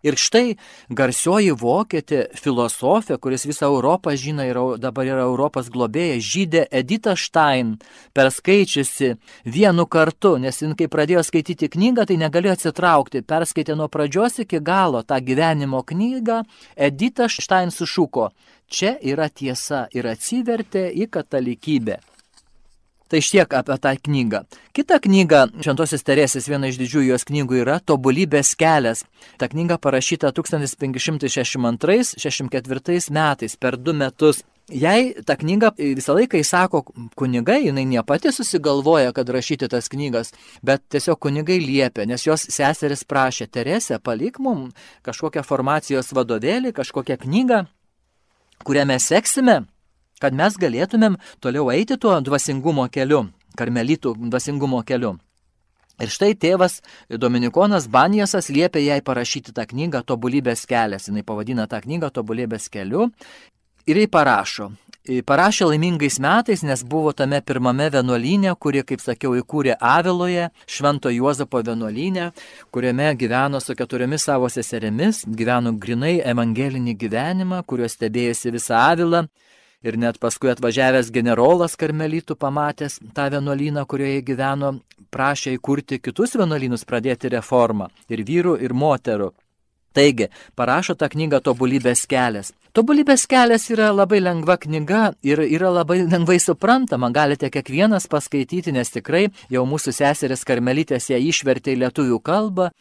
Ir 0.04 0.18
štai 0.20 0.58
garsioji 0.92 1.54
vokietė 1.56 2.26
filosofė, 2.36 3.16
kuris 3.16 3.46
visą 3.48 3.70
Europą 3.72 4.12
žino 4.20 4.44
ir 4.44 4.60
dabar 4.82 5.08
yra 5.08 5.24
Europos 5.24 5.70
globėja, 5.72 6.20
žydė 6.20 6.66
Edita 6.68 7.16
Stein, 7.16 7.78
perskaičiusi 8.12 9.14
vienu 9.48 9.88
kartu, 9.88 10.36
nes 10.36 10.60
jin 10.60 10.76
kai 10.76 10.90
pradėjo 10.92 11.24
skaityti 11.24 11.72
knygą, 11.72 12.04
tai 12.10 12.20
negalėjo 12.20 12.58
atsitraukti, 12.58 13.24
perskaitė 13.24 13.78
nuo 13.80 13.88
pradžios 13.88 14.42
iki 14.44 14.60
galo 14.60 15.02
tą 15.02 15.22
gyvenimo 15.24 15.80
knygą, 15.88 16.42
Edita 16.76 17.30
Stein 17.32 17.72
sušuko, 17.72 18.30
čia 18.68 18.98
yra 19.00 19.30
tiesa 19.32 19.86
ir 19.96 20.12
atsivertė 20.12 20.90
į 20.92 21.08
katalikybę. 21.16 22.02
Tai 23.14 23.22
šiek 23.22 23.52
apie 23.54 23.76
tą 23.78 23.94
knygą. 24.02 24.42
Kita 24.74 24.96
knyga, 24.98 25.46
Šventosios 25.62 26.02
Teresės, 26.02 26.50
viena 26.50 26.66
iš 26.66 26.74
didžiųjų 26.80 27.12
jos 27.12 27.22
knygų 27.28 27.60
yra 27.60 27.76
Tobulybės 27.78 28.56
kelias. 28.58 29.04
Ta 29.38 29.46
knyga 29.52 29.76
parašyta 29.78 30.32
1562-64 30.34 33.14
metais, 33.14 33.54
per 33.54 33.78
du 33.78 33.94
metus. 33.94 34.42
Jei 34.66 35.14
tą 35.22 35.38
knygą 35.38 35.78
visą 35.78 36.18
laiką 36.18 36.42
įsako 36.42 36.82
kunigai, 37.14 37.62
jinai 37.68 37.86
ne 37.86 38.02
pati 38.02 38.34
susigalvoja, 38.34 39.14
kad 39.14 39.30
rašyti 39.30 39.70
tas 39.70 39.86
knygas, 39.92 40.32
bet 40.66 40.82
tiesiog 40.90 41.14
kunigai 41.22 41.62
liepia, 41.62 42.10
nes 42.10 42.26
jos 42.26 42.50
seseris 42.50 43.06
prašė, 43.06 43.46
Teresė, 43.46 44.02
palik 44.02 44.42
mum 44.42 44.74
kažkokią 45.06 45.46
formacijos 45.46 46.10
vadovėlį, 46.18 46.74
kažkokią 46.74 47.14
knygą, 47.22 47.70
kurią 48.66 48.82
mes 48.90 49.06
seksime 49.06 49.70
kad 50.24 50.36
mes 50.36 50.56
galėtumėm 50.56 51.20
toliau 51.44 51.68
eiti 51.74 52.00
tuo 52.00 52.16
dvasingumo 52.24 52.88
keliu, 52.92 53.26
karmelitų 53.60 54.16
dvasingumo 54.32 54.80
keliu. 54.88 55.18
Ir 56.02 56.10
štai 56.10 56.32
tėvas 56.34 56.80
Dominikonas 57.22 57.86
Banijasas 57.86 58.48
liepia 58.50 58.80
jai 58.82 59.02
parašyti 59.04 59.52
tą 59.54 59.62
knygą 59.70 60.00
Tobulybės 60.02 60.64
kelias. 60.66 61.06
Jis 61.06 61.26
pavadina 61.26 61.68
tą 61.70 61.78
knygą 61.84 62.10
Tobulybės 62.16 62.66
keliu 62.72 63.12
ir 63.86 64.00
jai 64.00 64.08
parašo. 64.10 64.72
Parašė 65.04 65.68
laimingais 65.68 66.16
metais, 66.16 66.62
nes 66.64 66.80
buvo 66.88 67.12
tame 67.12 67.42
pirmame 67.44 67.90
vienuolynė, 67.92 68.54
kuri, 68.56 68.80
kaip 68.88 69.02
sakiau, 69.04 69.34
įkūrė 69.36 69.74
Aviloje, 69.76 70.46
Švento 70.64 71.12
Juozapo 71.12 71.60
vienuolynė, 71.60 72.30
kuriame 72.72 73.10
gyveno 73.20 73.60
su 73.60 73.76
keturiomis 73.76 74.24
savo 74.24 74.48
seserimis, 74.48 75.26
gyveno 75.28 75.74
grinai 75.76 76.16
evangelinį 76.24 76.96
gyvenimą, 77.04 77.60
kuriuo 77.68 77.90
stebėjusi 77.92 78.54
visą 78.56 78.80
Avilą 78.88 79.26
Ir 79.84 79.98
net 80.00 80.16
paskui 80.16 80.48
atvažiavęs 80.48 81.10
generolas 81.12 81.76
karmelitų 81.76 82.38
pamatęs 82.40 83.02
tą 83.12 83.28
vienuolyną, 83.34 83.84
kurioje 83.84 84.22
gyveno, 84.24 84.70
prašė 85.12 85.58
įkurti 85.58 86.00
kitus 86.00 86.32
vienuolynus, 86.40 86.86
pradėti 86.88 87.28
reformą 87.34 87.90
ir 88.08 88.24
vyrų, 88.24 88.56
ir 88.64 88.72
moterų. 88.72 89.34
Taigi, 89.94 90.30
parašo 90.58 90.96
tą 90.98 91.06
knygą 91.12 91.38
Tobulybės 91.44 92.02
kelias. 92.10 92.50
Tobulybės 92.74 93.28
kelias 93.30 93.68
yra 93.70 93.92
labai 93.94 94.18
lengva 94.18 94.56
knyga 94.58 95.12
ir 95.22 95.44
yra 95.44 95.70
labai 95.70 96.00
lengvai 96.02 96.40
suprantama, 96.42 97.12
galite 97.14 97.46
kiekvienas 97.46 98.08
paskaityti, 98.10 98.72
nes 98.74 98.90
tikrai 98.90 99.28
jau 99.52 99.62
mūsų 99.70 99.94
seseris 99.94 100.42
Karmelitės 100.48 101.06
ją 101.12 101.20
išvertė 101.22 101.76
į 101.76 101.82
lietuvių 101.84 102.18
kalbą, 102.26 102.72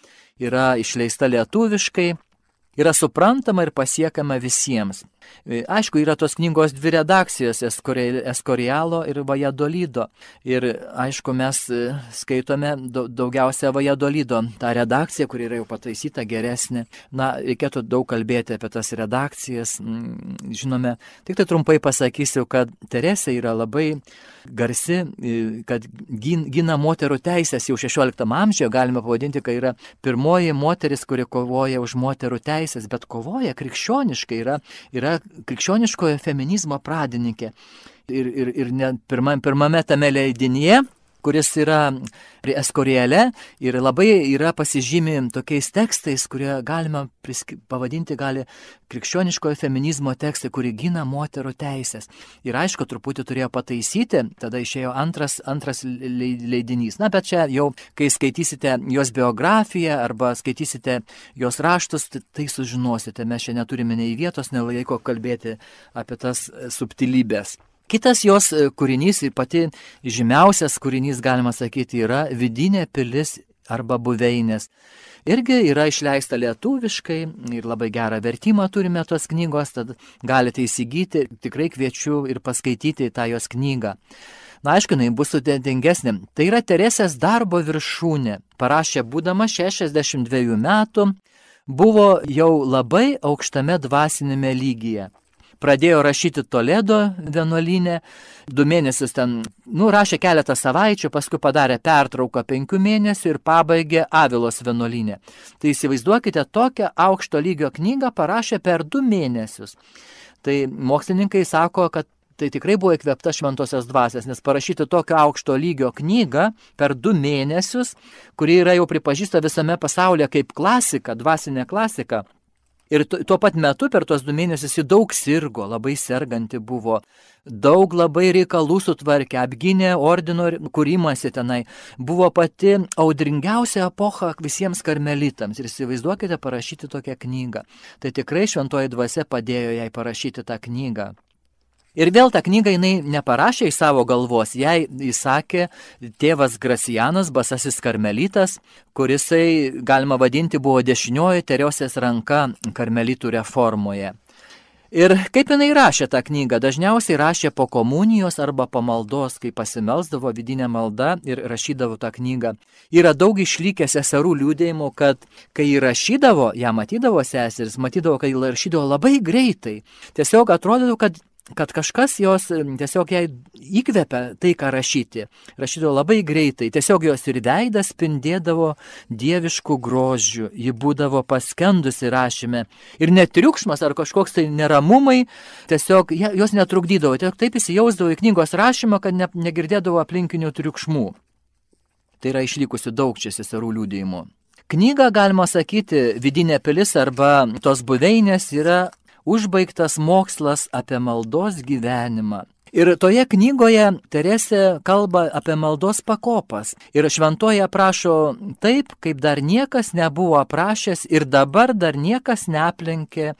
yra 0.41 0.71
išleista 0.81 1.29
lietuviškai, 1.29 2.13
yra 2.81 2.95
suprantama 2.97 3.67
ir 3.67 3.75
pasiekiama 3.77 4.39
visiems. 4.41 5.03
E, 5.45 5.63
aišku, 5.67 5.99
yra 5.99 6.15
tos 6.15 6.37
knygos 6.39 6.73
dvi 6.73 6.93
redakcijos- 6.97 7.63
Eskorialo 8.31 9.03
ir 9.07 9.23
Vajadolido. 9.27 10.07
Ir 10.43 10.63
aišku, 10.95 11.33
mes 11.33 11.69
e, 11.69 11.95
skaitome 12.11 12.75
daugiausia 13.09 13.71
Vajadolido 13.71 14.41
tą 14.59 14.73
redakciją, 14.73 15.27
kuri 15.27 15.49
yra 15.49 15.59
jau 15.59 15.65
pataisyta 15.65 16.23
geresnė. 16.25 16.85
Na, 17.11 17.35
reikėtų 17.39 17.83
daug 17.83 18.07
kalbėti 18.07 18.55
apie 18.55 18.69
tas 18.69 18.93
redakcijas. 18.93 19.79
Žinome, 19.79 20.97
tik 21.25 21.35
tai 21.35 21.45
trumpai 21.45 21.79
pasakysiu, 21.79 22.45
kad 22.45 22.69
Teresė 22.89 23.35
yra 23.37 23.53
labai 23.53 24.01
garsi, 24.45 25.03
e, 25.21 25.63
kad 25.67 25.85
gina 26.19 26.77
moterų 26.77 27.19
teisės 27.23 27.69
jau 27.69 27.77
16 27.79 28.23
amžiuje, 28.23 28.69
galime 28.71 29.01
pavadinti, 29.01 29.41
kad 29.41 29.55
yra 29.55 29.73
pirmoji 30.03 30.53
moteris, 30.53 31.05
kuri 31.05 31.25
kovoja 31.25 31.81
už 31.81 31.95
moterų 31.99 32.39
teisės, 32.43 32.87
bet 32.91 33.05
kovoja 33.05 33.53
krikščioniškai, 33.57 34.39
yra, 34.43 34.59
yra 34.95 35.12
krikščioniškojo 35.21 36.19
feminizmo 36.23 36.79
pradininkė. 36.83 37.51
Ir, 38.11 38.27
ir, 38.27 38.51
ir 38.59 38.71
ne, 38.75 38.93
pirma, 39.07 39.37
pirmame 39.43 39.83
tame 39.87 40.09
leidinyje 40.11 40.81
kuris 41.23 41.49
yra 41.61 41.81
prie 42.43 42.55
Eskorielė 42.59 43.29
ir 43.63 43.77
labai 43.79 44.09
yra 44.27 44.51
pasižymi 44.55 45.29
tokiais 45.33 45.71
tekstais, 45.73 46.25
kurie 46.27 46.57
galima 46.65 47.07
priski, 47.23 47.57
pavadinti 47.71 48.17
gali 48.19 48.43
krikščioniškojo 48.91 49.57
feminizmo 49.57 50.13
tekstai, 50.19 50.51
kuri 50.53 50.73
gina 50.77 51.05
moterų 51.07 51.53
teisės. 51.57 52.09
Ir 52.45 52.57
aišku, 52.59 52.85
truputį 52.89 53.25
turėjo 53.29 53.49
pataisyti, 53.53 54.25
tada 54.41 54.61
išėjo 54.61 54.93
antras, 54.93 55.39
antras 55.49 55.83
leidinys. 55.83 56.99
Na, 57.01 57.09
bet 57.13 57.31
čia 57.31 57.47
jau, 57.51 57.71
kai 57.97 58.11
skaitysite 58.13 58.77
jos 58.93 59.13
biografiją 59.15 59.97
arba 60.03 60.33
skaitysite 60.37 61.01
jos 61.39 61.61
raštus, 61.63 62.09
tai, 62.13 62.23
tai 62.35 62.49
sužinosite. 62.51 63.25
Mes 63.25 63.47
čia 63.47 63.57
neturime 63.57 63.97
nei 63.99 64.17
vietos, 64.19 64.53
nei 64.53 64.65
laiko 64.67 64.99
kalbėti 64.99 65.57
apie 65.97 66.19
tas 66.19 66.49
subtilybės. 66.73 67.57
Kitas 67.91 68.23
jos 68.23 68.51
e, 68.53 68.67
kūrinys 68.71 69.21
ir 69.27 69.33
pati 69.35 69.67
žymiausias 70.03 70.79
kūrinys, 70.81 71.21
galima 71.23 71.51
sakyti, 71.53 72.03
yra 72.05 72.25
vidinė 72.31 72.85
pilis 72.87 73.37
arba 73.69 73.99
buveinės. 73.99 74.69
Irgi 75.27 75.61
yra 75.71 75.85
išleista 75.87 76.35
lietuviškai 76.39 77.19
ir 77.55 77.67
labai 77.67 77.87
gerą 77.95 78.19
vertimą 78.23 78.67
turime 78.71 79.03
tos 79.07 79.27
knygos, 79.31 79.71
tad 79.75 79.93
galite 80.23 80.63
įsigyti, 80.65 81.29
tikrai 81.43 81.69
kviečiu 81.71 82.25
ir 82.27 82.41
paskaityti 82.43 83.07
tą 83.15 83.29
jos 83.31 83.47
knygą. 83.51 83.95
Na, 84.63 84.75
aišku, 84.77 84.95
jinai 84.95 85.11
bus 85.15 85.33
sudėtingesnė. 85.35 86.17
Tai 86.35 86.47
yra 86.47 86.61
Teresės 86.63 87.17
darbo 87.19 87.59
viršūnė. 87.63 88.37
Parašė 88.59 89.03
būdama 89.03 89.47
62 89.51 90.59
metų, 90.59 91.09
buvo 91.67 92.07
jau 92.31 92.53
labai 92.63 93.17
aukštame 93.19 93.79
dvasinėme 93.83 94.55
lygyje 94.55 95.09
pradėjo 95.63 96.01
rašyti 96.03 96.43
Toledo 96.43 96.99
vienuolinę, 97.17 97.99
du 98.51 98.65
mėnesius 98.67 99.15
ten, 99.15 99.37
nu, 99.65 99.89
rašė 99.93 100.19
keletą 100.21 100.55
savaičių, 100.59 101.11
paskui 101.13 101.39
padarė 101.41 101.79
pertrauką 101.83 102.43
penkių 102.47 102.79
mėnesių 102.83 103.33
ir 103.33 103.39
pabaigė 103.43 104.07
Avilos 104.11 104.59
vienuolinę. 104.65 105.19
Tai 105.59 105.71
įsivaizduokite, 105.71 106.43
tokią 106.51 106.91
aukšto 107.07 107.39
lygio 107.43 107.71
knygą 107.75 108.11
parašė 108.15 108.59
per 108.63 108.83
du 108.83 109.03
mėnesius. 109.05 109.77
Tai 110.43 110.57
mokslininkai 110.67 111.45
sako, 111.47 111.87
kad 111.93 112.09
tai 112.37 112.49
tikrai 112.51 112.75
buvo 112.81 112.93
įkvėpta 112.97 113.31
šventosios 113.35 113.87
dvasės, 113.87 114.27
nes 114.27 114.41
parašyti 114.43 114.87
tokio 114.89 115.15
aukšto 115.21 115.55
lygio 115.59 115.91
knygą 115.95 116.49
per 116.79 116.95
du 116.97 117.13
mėnesius, 117.15 117.93
kuri 118.39 118.59
yra 118.63 118.75
jau 118.75 118.87
pripažįsta 118.89 119.41
visame 119.43 119.77
pasaulyje 119.79 120.27
kaip 120.33 120.55
klasika, 120.57 121.15
dvasinė 121.15 121.67
klasika, 121.69 122.23
Ir 122.91 123.05
tuo 123.07 123.37
pat 123.39 123.55
metu 123.55 123.87
per 123.89 124.03
tuos 124.05 124.25
du 124.27 124.33
mėnesius 124.35 124.75
ji 124.77 124.83
daug 124.83 125.13
sirgo, 125.15 125.63
labai 125.71 125.95
serganti 125.97 126.59
buvo, 126.59 126.99
daug 127.45 127.95
labai 127.95 128.27
reikalų 128.35 128.79
sutvarkė, 128.83 129.39
apgynė 129.39 129.93
ordino 129.95 130.49
kūrimąsi 130.75 131.31
tenai. 131.33 131.63
Buvo 131.97 132.27
pati 132.35 132.75
audringiausia 132.99 133.87
epocha 133.87 134.33
visiems 134.43 134.83
karmelitams. 134.83 135.59
Ir 135.63 135.71
įsivaizduokite 135.71 136.37
parašyti 136.43 136.91
tokią 136.91 137.17
knygą. 137.23 137.63
Tai 138.03 138.11
tikrai 138.19 138.45
šventoji 138.51 138.91
dvasia 138.91 139.25
padėjo 139.25 139.77
jai 139.79 139.89
parašyti 139.93 140.43
tą 140.43 140.59
knygą. 140.67 141.13
Ir 141.93 142.09
vėl 142.09 142.31
tą 142.33 142.41
knygą 142.41 142.71
jinai 142.73 142.93
neparašė 143.05 143.67
iš 143.69 143.77
savo 143.77 144.01
galvos, 144.09 144.55
jai 144.57 144.87
įsakė 144.89 145.67
tėvas 146.17 146.57
Grasianas, 146.57 147.29
basasis 147.29 147.77
karmelitas, 147.85 148.57
kurisai, 148.97 149.69
galima 149.85 150.17
vadinti, 150.17 150.57
buvo 150.57 150.81
dešinioji 150.81 151.45
Teresės 151.45 151.99
ranka 152.01 152.47
karmelitų 152.73 153.35
reformoje. 153.37 154.15
Ir 154.93 155.13
kaip 155.33 155.49
jinai 155.49 155.71
rašė 155.73 156.05
tą 156.09 156.19
knygą, 156.21 156.59
dažniausiai 156.61 157.17
rašė 157.17 157.49
po 157.49 157.65
komunijos 157.65 158.35
arba 158.41 158.67
pamaldos, 158.69 159.39
kai 159.41 159.49
pasimelsdavo 159.49 160.29
vidinę 160.37 160.67
maldą 160.69 161.15
ir 161.25 161.41
rašydavo 161.49 161.97
tą 161.97 162.11
knygą. 162.13 162.51
Yra 162.93 163.15
daug 163.17 163.41
išlikę 163.41 163.87
seserų 163.89 164.35
liūdėjimų, 164.41 164.91
kad 164.93 165.25
kai 165.57 165.65
įrašydavo, 165.79 166.51
ją 166.61 166.73
matydavo 166.77 167.25
seseris, 167.25 167.79
matydavo, 167.81 168.19
kad 168.21 168.29
jį 168.29 168.45
rašydavo 168.53 168.85
labai 168.93 169.15
greitai. 169.17 169.79
Tiesiog 170.13 170.53
atrodydavo, 170.53 170.99
kad 171.01 171.17
kad 171.51 171.71
kažkas 171.75 172.19
jos 172.23 172.47
tiesiog 172.79 173.11
jai 173.11 173.25
įkvepia 173.59 174.21
tai, 174.39 174.53
ką 174.55 174.69
rašyti. 174.71 175.25
Rašydavo 175.59 175.91
labai 175.97 176.21
greitai, 176.23 176.69
tiesiog 176.71 177.03
jos 177.09 177.27
ir 177.27 177.41
veidas 177.43 177.91
spindėdavo 177.91 178.73
dieviškų 179.11 179.77
grožių, 179.83 180.47
ji 180.55 180.71
būdavo 180.71 181.23
paskendusi 181.27 182.11
rašyme. 182.13 182.63
Ir 183.03 183.11
net 183.11 183.33
triukšmas 183.35 183.83
ar 183.83 183.95
kažkoks 183.97 184.39
tai 184.39 184.47
neramumai, 184.47 185.25
tiesiog 185.67 186.15
jos 186.15 186.55
netrukdydavo, 186.55 187.19
tiesiog 187.19 187.35
taip 187.39 187.59
įsijausdavo 187.59 188.15
į 188.15 188.21
knygos 188.23 188.55
rašymą, 188.55 189.01
kad 189.03 189.17
ne, 189.17 189.27
negirdėdavo 189.35 189.99
aplinkinių 189.99 190.53
triukšmų. 190.55 191.09
Tai 192.23 192.31
yra 192.31 192.45
išlikusi 192.47 192.95
daug 192.95 193.19
čia 193.19 193.33
seserų 193.35 193.75
liūdėjimų. 193.81 194.23
Knyga, 194.71 195.09
galima 195.11 195.43
sakyti, 195.43 196.13
vidinė 196.23 196.55
pilis 196.63 196.95
arba 196.95 197.43
tos 197.61 197.83
buveinės 197.83 198.47
yra 198.55 198.77
užbaigtas 199.25 199.97
mokslas 199.97 200.67
apie 200.71 200.99
maldos 200.99 201.61
gyvenimą. 201.63 202.43
Ir 202.73 202.89
toje 202.97 203.21
knygoje 203.29 203.85
Teresė 204.09 204.79
kalba 204.81 205.27
apie 205.29 205.53
maldos 205.53 206.01
pakopas. 206.01 206.73
Ir 206.97 207.05
šventoje 207.05 207.61
aprašo 207.61 208.33
taip, 208.65 208.95
kaip 208.97 209.19
dar 209.21 209.43
niekas 209.45 209.91
nebuvo 209.93 210.39
aprašęs 210.41 211.05
ir 211.05 211.27
dabar 211.29 211.75
dar 211.77 211.93
niekas 211.93 212.47
neaplenkė 212.49 213.35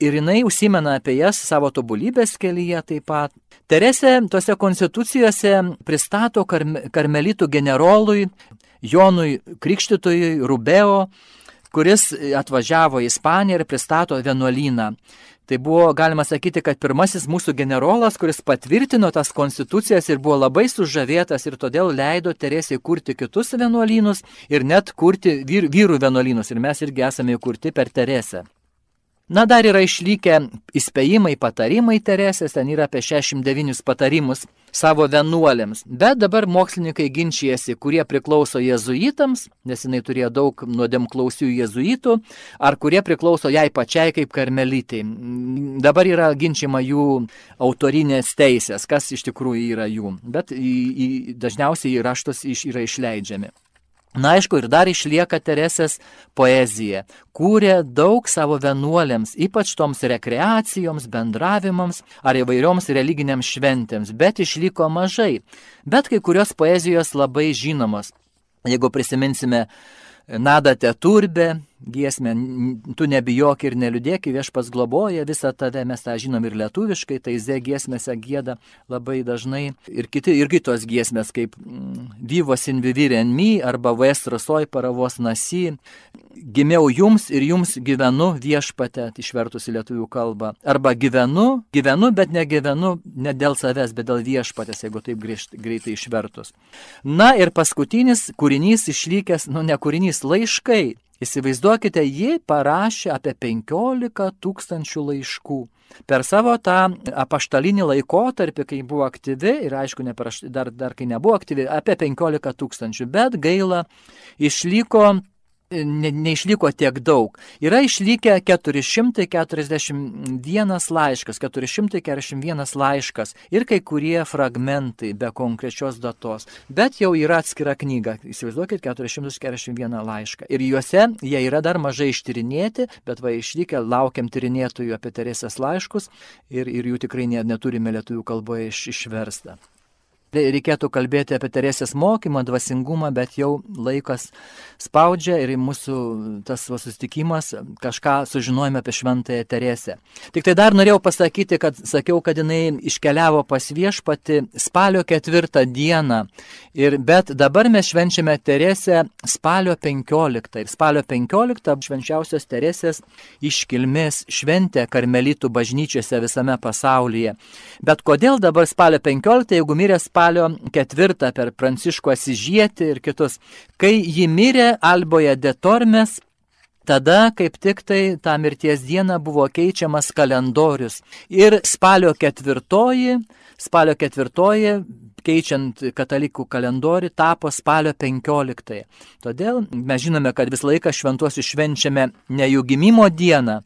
Ir 0.00 0.14
jinai 0.18 0.42
užsimena 0.44 0.96
apie 0.98 1.16
jas 1.18 1.38
savo 1.38 1.70
tobulybės 1.70 2.36
kelyje 2.40 2.82
taip 2.88 3.06
pat. 3.10 3.32
Teresė 3.70 4.18
tose 4.30 4.56
konstitucijose 4.60 5.54
pristato 5.86 6.44
karmelitų 6.44 7.48
generolui 7.48 8.28
Jonui 8.84 9.38
Krikštytojui 9.64 10.42
Rubeo, 10.44 11.06
kuris 11.74 12.10
atvažiavo 12.36 13.00
į 13.00 13.08
Ispaniją 13.08 13.60
ir 13.60 13.68
pristato 13.68 14.18
vienuolyną. 14.20 14.92
Tai 15.44 15.58
buvo, 15.60 15.90
galima 15.92 16.24
sakyti, 16.24 16.62
kad 16.64 16.78
pirmasis 16.80 17.26
mūsų 17.28 17.52
generolas, 17.58 18.16
kuris 18.16 18.40
patvirtino 18.40 19.10
tas 19.12 19.28
konstitucijas 19.36 20.08
ir 20.08 20.22
buvo 20.24 20.38
labai 20.46 20.64
sužavėtas 20.72 21.44
ir 21.44 21.58
todėl 21.60 21.92
leido 21.92 22.32
Teresijai 22.32 22.80
kurti 22.80 23.12
kitus 23.12 23.52
vienuolynus 23.52 24.24
ir 24.48 24.64
net 24.64 24.94
kurti 24.96 25.42
vyr, 25.44 25.68
vyrų 25.68 26.00
vienuolynus. 26.00 26.48
Ir 26.48 26.64
mes 26.64 26.80
irgi 26.88 27.04
esame 27.10 27.36
įkurti 27.36 27.76
per 27.76 27.92
Teresę. 27.92 28.46
Na, 29.24 29.46
dar 29.48 29.64
yra 29.64 29.80
išlikę 29.80 30.34
įspėjimai, 30.76 31.38
patarimai 31.40 31.96
Teresės, 32.04 32.52
ten 32.58 32.68
yra 32.68 32.84
apie 32.84 33.00
69 33.00 33.80
patarimus 33.80 34.42
savo 34.68 35.06
vienuolėms. 35.08 35.80
Bet 35.88 36.20
dabar 36.20 36.44
mokslininkai 36.44 37.06
ginčijasi, 37.08 37.72
kurie 37.80 38.02
priklauso 38.04 38.60
jezuitams, 38.60 39.46
nes 39.64 39.86
jinai 39.86 40.02
turėjo 40.04 40.28
daug 40.28 40.66
nuodėmklausių 40.68 41.48
jezuitų, 41.54 42.18
ar 42.60 42.76
kurie 42.76 43.00
priklauso 43.00 43.48
jai 43.48 43.70
pačiai 43.72 44.12
kaip 44.12 44.28
karmelitai. 44.28 45.00
Dabar 45.80 46.04
yra 46.04 46.28
ginčiama 46.36 46.84
jų 46.84 47.24
autorinės 47.56 48.36
teisės, 48.36 48.84
kas 48.84 49.08
iš 49.16 49.24
tikrųjų 49.30 49.70
yra 49.72 49.88
jų, 49.88 50.18
bet 50.20 50.52
į, 50.52 50.76
į, 50.92 51.12
dažniausiai 51.40 52.04
raštus 52.04 52.44
iš, 52.44 52.68
yra 52.74 52.84
išleidžiami. 52.84 53.54
Na 54.14 54.36
aišku, 54.38 54.60
ir 54.62 54.68
dar 54.70 54.86
išlieka 54.86 55.40
Teresės 55.42 55.96
poezija. 56.38 57.02
Kūrė 57.34 57.80
daug 57.82 58.28
savo 58.30 58.60
vienuolėms, 58.62 59.32
ypač 59.34 59.72
toms 59.74 60.04
rekreacijoms, 60.06 61.08
bendravimams 61.10 62.04
ar 62.22 62.38
įvairioms 62.38 62.86
religiniams 62.94 63.50
šventėms, 63.56 64.14
bet 64.14 64.38
išliko 64.44 64.86
mažai. 64.86 65.42
Bet 65.82 66.12
kai 66.12 66.22
kurios 66.22 66.54
poezijos 66.54 67.10
labai 67.18 67.50
žinomos. 67.58 68.12
Jeigu 68.64 68.92
prisiminsime 68.94 69.66
Nada 70.24 70.72
Teturbė, 70.78 71.58
giesmę, 71.86 72.34
tu 72.96 73.06
nebijok 73.10 73.64
ir 73.68 73.76
neliūdėk, 73.78 74.28
viešpas 74.32 74.70
globoja 74.72 75.24
visą 75.28 75.52
tave, 75.56 75.84
mes 75.88 76.02
tą 76.04 76.16
žinom 76.20 76.44
ir 76.48 76.56
lietuviškai, 76.64 77.20
tai 77.24 77.36
ze 77.42 77.58
giesmėse 77.60 78.16
gėda 78.20 78.56
labai 78.88 79.22
dažnai. 79.26 79.74
Ir, 79.92 80.08
kiti, 80.08 80.34
ir 80.38 80.50
kitos 80.52 80.86
giesmės, 80.88 81.32
kaip 81.34 81.56
Vyvos 82.24 82.66
in 82.72 82.80
viviren 82.84 83.30
mi 83.34 83.58
arba 83.62 83.94
Vestrosoj 83.96 84.66
paravos 84.72 85.18
nasi, 85.22 85.76
gimiau 86.34 86.88
jums 86.90 87.28
ir 87.30 87.44
jums 87.44 87.76
gyvenu 87.84 88.32
viešpate, 88.40 89.10
išvertus 89.20 89.68
į 89.68 89.78
lietuvių 89.78 90.08
kalbą. 90.10 90.54
Arba 90.64 90.94
gyvenu, 90.96 91.62
gyvenu, 91.74 92.10
bet 92.16 92.32
negyvenu 92.34 92.96
ne 93.04 93.36
dėl 93.36 93.58
savęs, 93.58 93.94
bet 93.96 94.08
dėl 94.08 94.24
viešpatės, 94.24 94.84
jeigu 94.86 95.04
taip 95.04 95.20
greitai 95.20 95.94
išvertus. 95.94 96.54
Na 97.04 97.34
ir 97.38 97.52
paskutinis 97.54 98.30
kūrinys 98.40 98.88
išlikęs, 98.92 99.48
nu 99.52 99.64
ne 99.66 99.76
kūrinys, 99.78 100.24
laiškai 100.24 100.96
Įsivaizduokite, 101.24 102.02
ji 102.04 102.38
parašė 102.44 103.12
apie 103.14 103.32
15 103.46 104.30
tūkstančių 104.44 105.04
laiškų. 105.08 105.60
Per 106.10 106.24
savo 106.26 106.56
tą 106.58 106.78
apaštalinį 107.24 107.86
laikotarpį, 107.92 108.66
kai 108.70 108.80
buvo 108.84 109.04
aktyvi 109.06 109.54
ir 109.68 109.76
aišku, 109.84 110.04
neparaš, 110.04 110.42
dar, 110.52 110.72
dar 110.74 110.96
kai 110.98 111.06
nebuvo 111.08 111.36
aktyvi, 111.38 111.68
apie 111.70 111.96
15 112.00 112.56
tūkstančių, 112.60 113.06
bet 113.14 113.38
gaila, 113.40 113.84
išliko 114.42 115.04
ne, 115.84 116.12
neišliko 116.12 116.70
tiek 116.72 116.98
daug. 117.04 117.38
Yra 117.64 117.80
išlikę 117.84 118.40
441 118.46 120.90
laiškas, 120.90 121.38
441 121.42 122.76
laiškas 122.76 123.34
ir 123.50 123.64
kai 123.68 123.80
kurie 123.80 124.24
fragmentai 124.28 125.12
be 125.18 125.30
konkrečios 125.34 125.98
datos. 126.02 126.46
Bet 126.68 127.00
jau 127.00 127.14
yra 127.18 127.38
atskira 127.42 127.74
knyga. 127.74 128.18
Įsivaizduokit 128.24 128.80
441 128.84 130.04
laišką. 130.06 130.44
Ir 130.48 130.60
juose 130.68 131.08
jie 131.22 131.40
yra 131.48 131.60
dar 131.64 131.78
mažai 131.82 132.08
ištyrinėti, 132.14 132.88
bet 133.06 133.20
va 133.24 133.30
išlikę 133.34 133.78
laukiam 133.82 134.28
tyrinėtojų 134.30 134.94
apie 134.96 135.10
Teresės 135.14 135.58
laiškus 135.62 136.10
ir, 136.50 136.68
ir 136.68 136.84
jų 136.92 136.98
tikrai 137.06 137.26
neturime 137.34 137.90
lietuvių 137.94 138.22
kalboje 138.26 138.68
iš, 138.72 138.78
išversta 138.94 139.58
reikėtų 140.34 140.90
kalbėti 140.92 141.36
apie 141.36 141.50
Teresės 141.52 141.94
mokymą, 141.94 142.44
dvasingumą, 142.46 143.10
bet 143.14 143.38
jau 143.38 143.62
laikas 143.76 144.30
spaudžia 144.80 145.38
ir 145.42 145.54
mūsų 145.60 145.96
tas 146.48 146.66
susitikimas 146.68 147.52
kažką 147.82 148.24
sužinojame 148.28 148.82
apie 148.82 148.94
šventąją 148.94 149.44
Teresę. 149.48 149.96
Tik 150.34 150.46
tai 150.46 150.54
dar 150.58 150.76
norėjau 150.76 151.00
pasakyti, 151.04 151.58
kad 151.62 151.78
sakiau, 151.78 152.20
kad 152.24 152.38
jinai 152.40 152.76
iškeliavo 152.90 153.44
pas 153.48 153.70
viešpati 153.74 154.42
spalio 154.60 155.04
ketvirtą 155.06 155.64
dieną, 155.70 156.24
ir, 156.74 156.98
bet 156.98 157.32
dabar 157.38 157.68
mes 157.70 157.88
švenčiame 157.92 158.36
Teresę 158.38 159.04
spalio 159.26 159.76
15 159.76 160.60
ir 160.60 160.70
spalio 160.70 161.04
15 161.06 161.88
švenčiausios 161.88 162.48
Teresės 162.50 163.00
iškilmės 163.44 164.24
šventė 164.32 164.86
karmelitų 164.90 165.50
bažnyčiose 165.54 166.20
visame 166.24 166.56
pasaulyje. 166.60 167.34
Bet 167.84 168.02
kodėl 168.02 168.40
dabar 168.42 168.66
spalio 168.68 169.00
15, 169.02 169.54
jeigu 169.58 169.76
mirė 169.78 169.98
spalio 170.02 170.23
spalio 170.24 170.46
ketvirtą 170.72 171.32
per 171.36 171.50
Pranciškų 171.52 172.12
Asižietį 172.14 172.86
ir 172.94 173.00
kitus. 173.04 173.36
Kai 173.76 173.92
ji 174.00 174.26
mirė 174.28 174.76
Alboje 174.80 175.36
de 175.36 175.52
Tormes, 175.52 176.20
Tada 176.84 177.30
kaip 177.32 177.54
tik 177.56 177.78
tai 177.80 178.18
tą 178.20 178.34
mirties 178.36 178.82
dieną 178.84 179.16
buvo 179.16 179.46
keičiamas 179.48 180.10
kalendorius. 180.12 180.98
Ir 181.32 181.62
spalio 181.64 182.10
ketvirtoji, 182.12 183.14
spalio 183.56 183.94
ketvirtoji 183.96 184.74
keičiant 185.24 185.82
katalikų 185.96 186.46
kalendorių, 186.50 187.10
tapo 187.16 187.50
spalio 187.52 187.94
15. 187.96 188.84
Todėl 189.24 189.64
mes 189.72 190.04
žinome, 190.04 190.34
kad 190.36 190.52
visą 190.52 190.68
laiką 190.70 190.92
šventuosius 190.94 191.48
švenčiame 191.48 192.10
ne 192.36 192.48
jų 192.50 192.64
gimimo 192.68 193.08
dieną, 193.08 193.60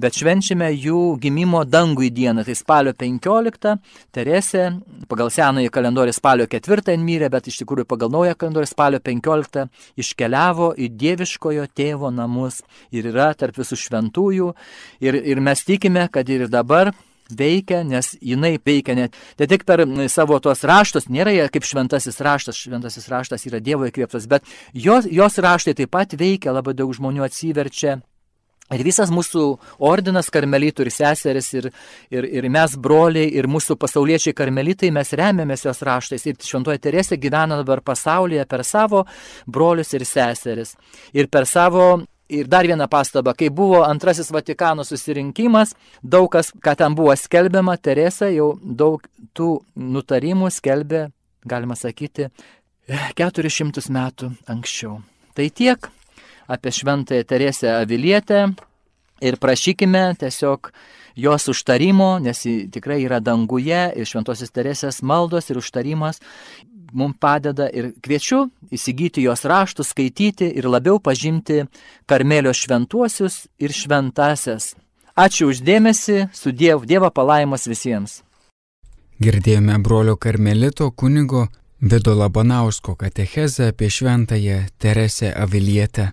bet 0.00 0.16
švenčiame 0.16 0.70
jų 0.72 1.18
gimimo 1.22 1.64
dangui 1.68 2.10
dieną. 2.14 2.44
Tai 2.46 2.56
spalio 2.58 2.94
15 2.96 3.76
Teresė 4.14 4.64
pagal 5.10 5.32
senąjį 5.34 5.72
kalendorių 5.74 6.14
spalio 6.14 6.46
4 6.50 6.96
mirė, 7.02 7.30
bet 7.32 7.50
iš 7.50 7.60
tikrųjų 7.62 7.88
pagal 7.90 8.12
naują 8.14 8.38
kalendorių 8.38 8.70
spalio 8.70 9.02
15 9.02 9.66
iškeliavo 10.00 10.72
į 10.78 10.90
dieviškojo 11.00 11.68
tėvo 11.74 12.10
namus 12.14 12.62
ir 12.94 13.10
yra 13.12 13.32
tarp 13.34 13.58
visų 13.60 13.78
šventųjų. 13.84 14.50
Ir, 15.04 15.20
ir 15.34 15.42
mes 15.42 15.64
tikime, 15.66 16.08
kad 16.12 16.28
ir 16.30 16.48
dabar 16.50 16.94
veikia, 17.36 17.82
nes 17.86 18.14
jinai 18.20 18.56
veikia 18.58 18.96
net 18.98 19.16
ne 19.38 19.48
tik 19.50 19.64
per 19.68 19.84
savo 20.12 20.38
tuos 20.42 20.64
raštus, 20.66 21.08
nėra 21.12 21.34
jie 21.34 21.48
kaip 21.52 21.66
šventasis 21.66 22.20
raštas, 22.24 22.58
šventasis 22.58 23.08
raštas 23.10 23.46
yra 23.48 23.62
Dievo 23.64 23.88
įkvėptas, 23.88 24.28
bet 24.30 24.46
jos, 24.74 25.08
jos 25.10 25.40
raštai 25.40 25.76
taip 25.78 25.92
pat 25.94 26.14
veikia, 26.18 26.54
labai 26.56 26.76
daug 26.78 26.94
žmonių 26.96 27.26
atsiverčia. 27.26 28.00
Ir 28.70 28.84
visas 28.86 29.10
mūsų 29.10 29.44
ordinas 29.82 30.28
karmelitų 30.30 30.84
ir 30.84 30.92
seseris, 30.94 31.48
ir, 31.58 31.66
ir, 32.14 32.26
ir 32.38 32.46
mes 32.54 32.76
broliai, 32.78 33.26
ir 33.34 33.48
mūsų 33.50 33.74
pasauliečiai 33.82 34.34
karmelitai, 34.38 34.92
mes 34.94 35.10
remiamės 35.18 35.66
jos 35.66 35.82
raštais. 35.86 36.28
Ir 36.30 36.38
šventoji 36.46 36.78
Teresė 36.84 37.18
gyvena 37.18 37.58
dabar 37.58 37.82
pasaulyje 37.82 38.46
per 38.46 38.62
savo 38.62 39.02
brolius 39.46 39.90
ir 39.98 40.06
seseris. 40.06 40.76
Ir 41.10 41.26
per 41.26 41.50
savo 41.50 42.04
Ir 42.30 42.46
dar 42.46 42.66
viena 42.68 42.86
pastaba, 42.86 43.34
kai 43.34 43.48
buvo 43.50 43.80
antrasis 43.82 44.30
Vatikano 44.30 44.84
susirinkimas, 44.86 45.74
daug 46.02 46.28
kas, 46.30 46.52
ką 46.54 46.76
ten 46.78 46.94
buvo 46.94 47.14
skelbiama, 47.18 47.74
Teresa 47.82 48.28
jau 48.30 48.52
daug 48.62 49.02
tų 49.34 49.48
nutarimų 49.74 50.50
skelbė, 50.54 51.08
galima 51.42 51.74
sakyti, 51.74 52.28
400 53.18 53.90
metų 53.90 54.30
anksčiau. 54.50 55.00
Tai 55.34 55.46
tiek 55.50 55.90
apie 56.50 56.72
šventąją 56.74 57.26
Teresę 57.26 57.74
Avilietę 57.80 58.48
ir 59.22 59.36
prašykime 59.38 60.14
tiesiog 60.18 60.72
jos 61.16 61.48
užtarimo, 61.48 62.18
nes 62.22 62.44
ji 62.46 62.70
tikrai 62.72 63.02
yra 63.04 63.20
danguje 63.20 63.82
ir 63.96 64.08
šventosios 64.08 64.50
Teresės 64.54 65.02
maldos 65.02 65.50
ir 65.50 65.60
užtarimas 65.60 66.20
mums 66.92 67.16
padeda 67.20 67.68
ir 67.72 67.92
kviečiu 68.02 68.46
įsigyti 68.72 69.24
jos 69.26 69.44
raštus, 69.44 69.92
skaityti 69.92 70.50
ir 70.56 70.68
labiau 70.68 71.00
pažinti 71.00 71.64
Karmelio 72.06 72.52
šventuosius 72.54 73.46
ir 73.58 73.72
šventasias. 73.72 74.74
Ačiū 75.16 75.50
uždėmesi, 75.50 76.28
su 76.32 76.52
Dievu, 76.52 76.86
Dievo 76.86 77.10
palaimas 77.10 77.66
visiems. 77.68 78.22
Girdėjome 79.20 79.76
brolio 79.84 80.16
Karmelito 80.16 80.90
kunigo 80.90 81.48
Vido 81.80 82.14
Labanausko 82.14 82.96
katechezę 82.96 83.68
apie 83.68 83.90
šventąją 83.90 84.64
Teresę 84.78 85.36
Avilietę. 85.36 86.10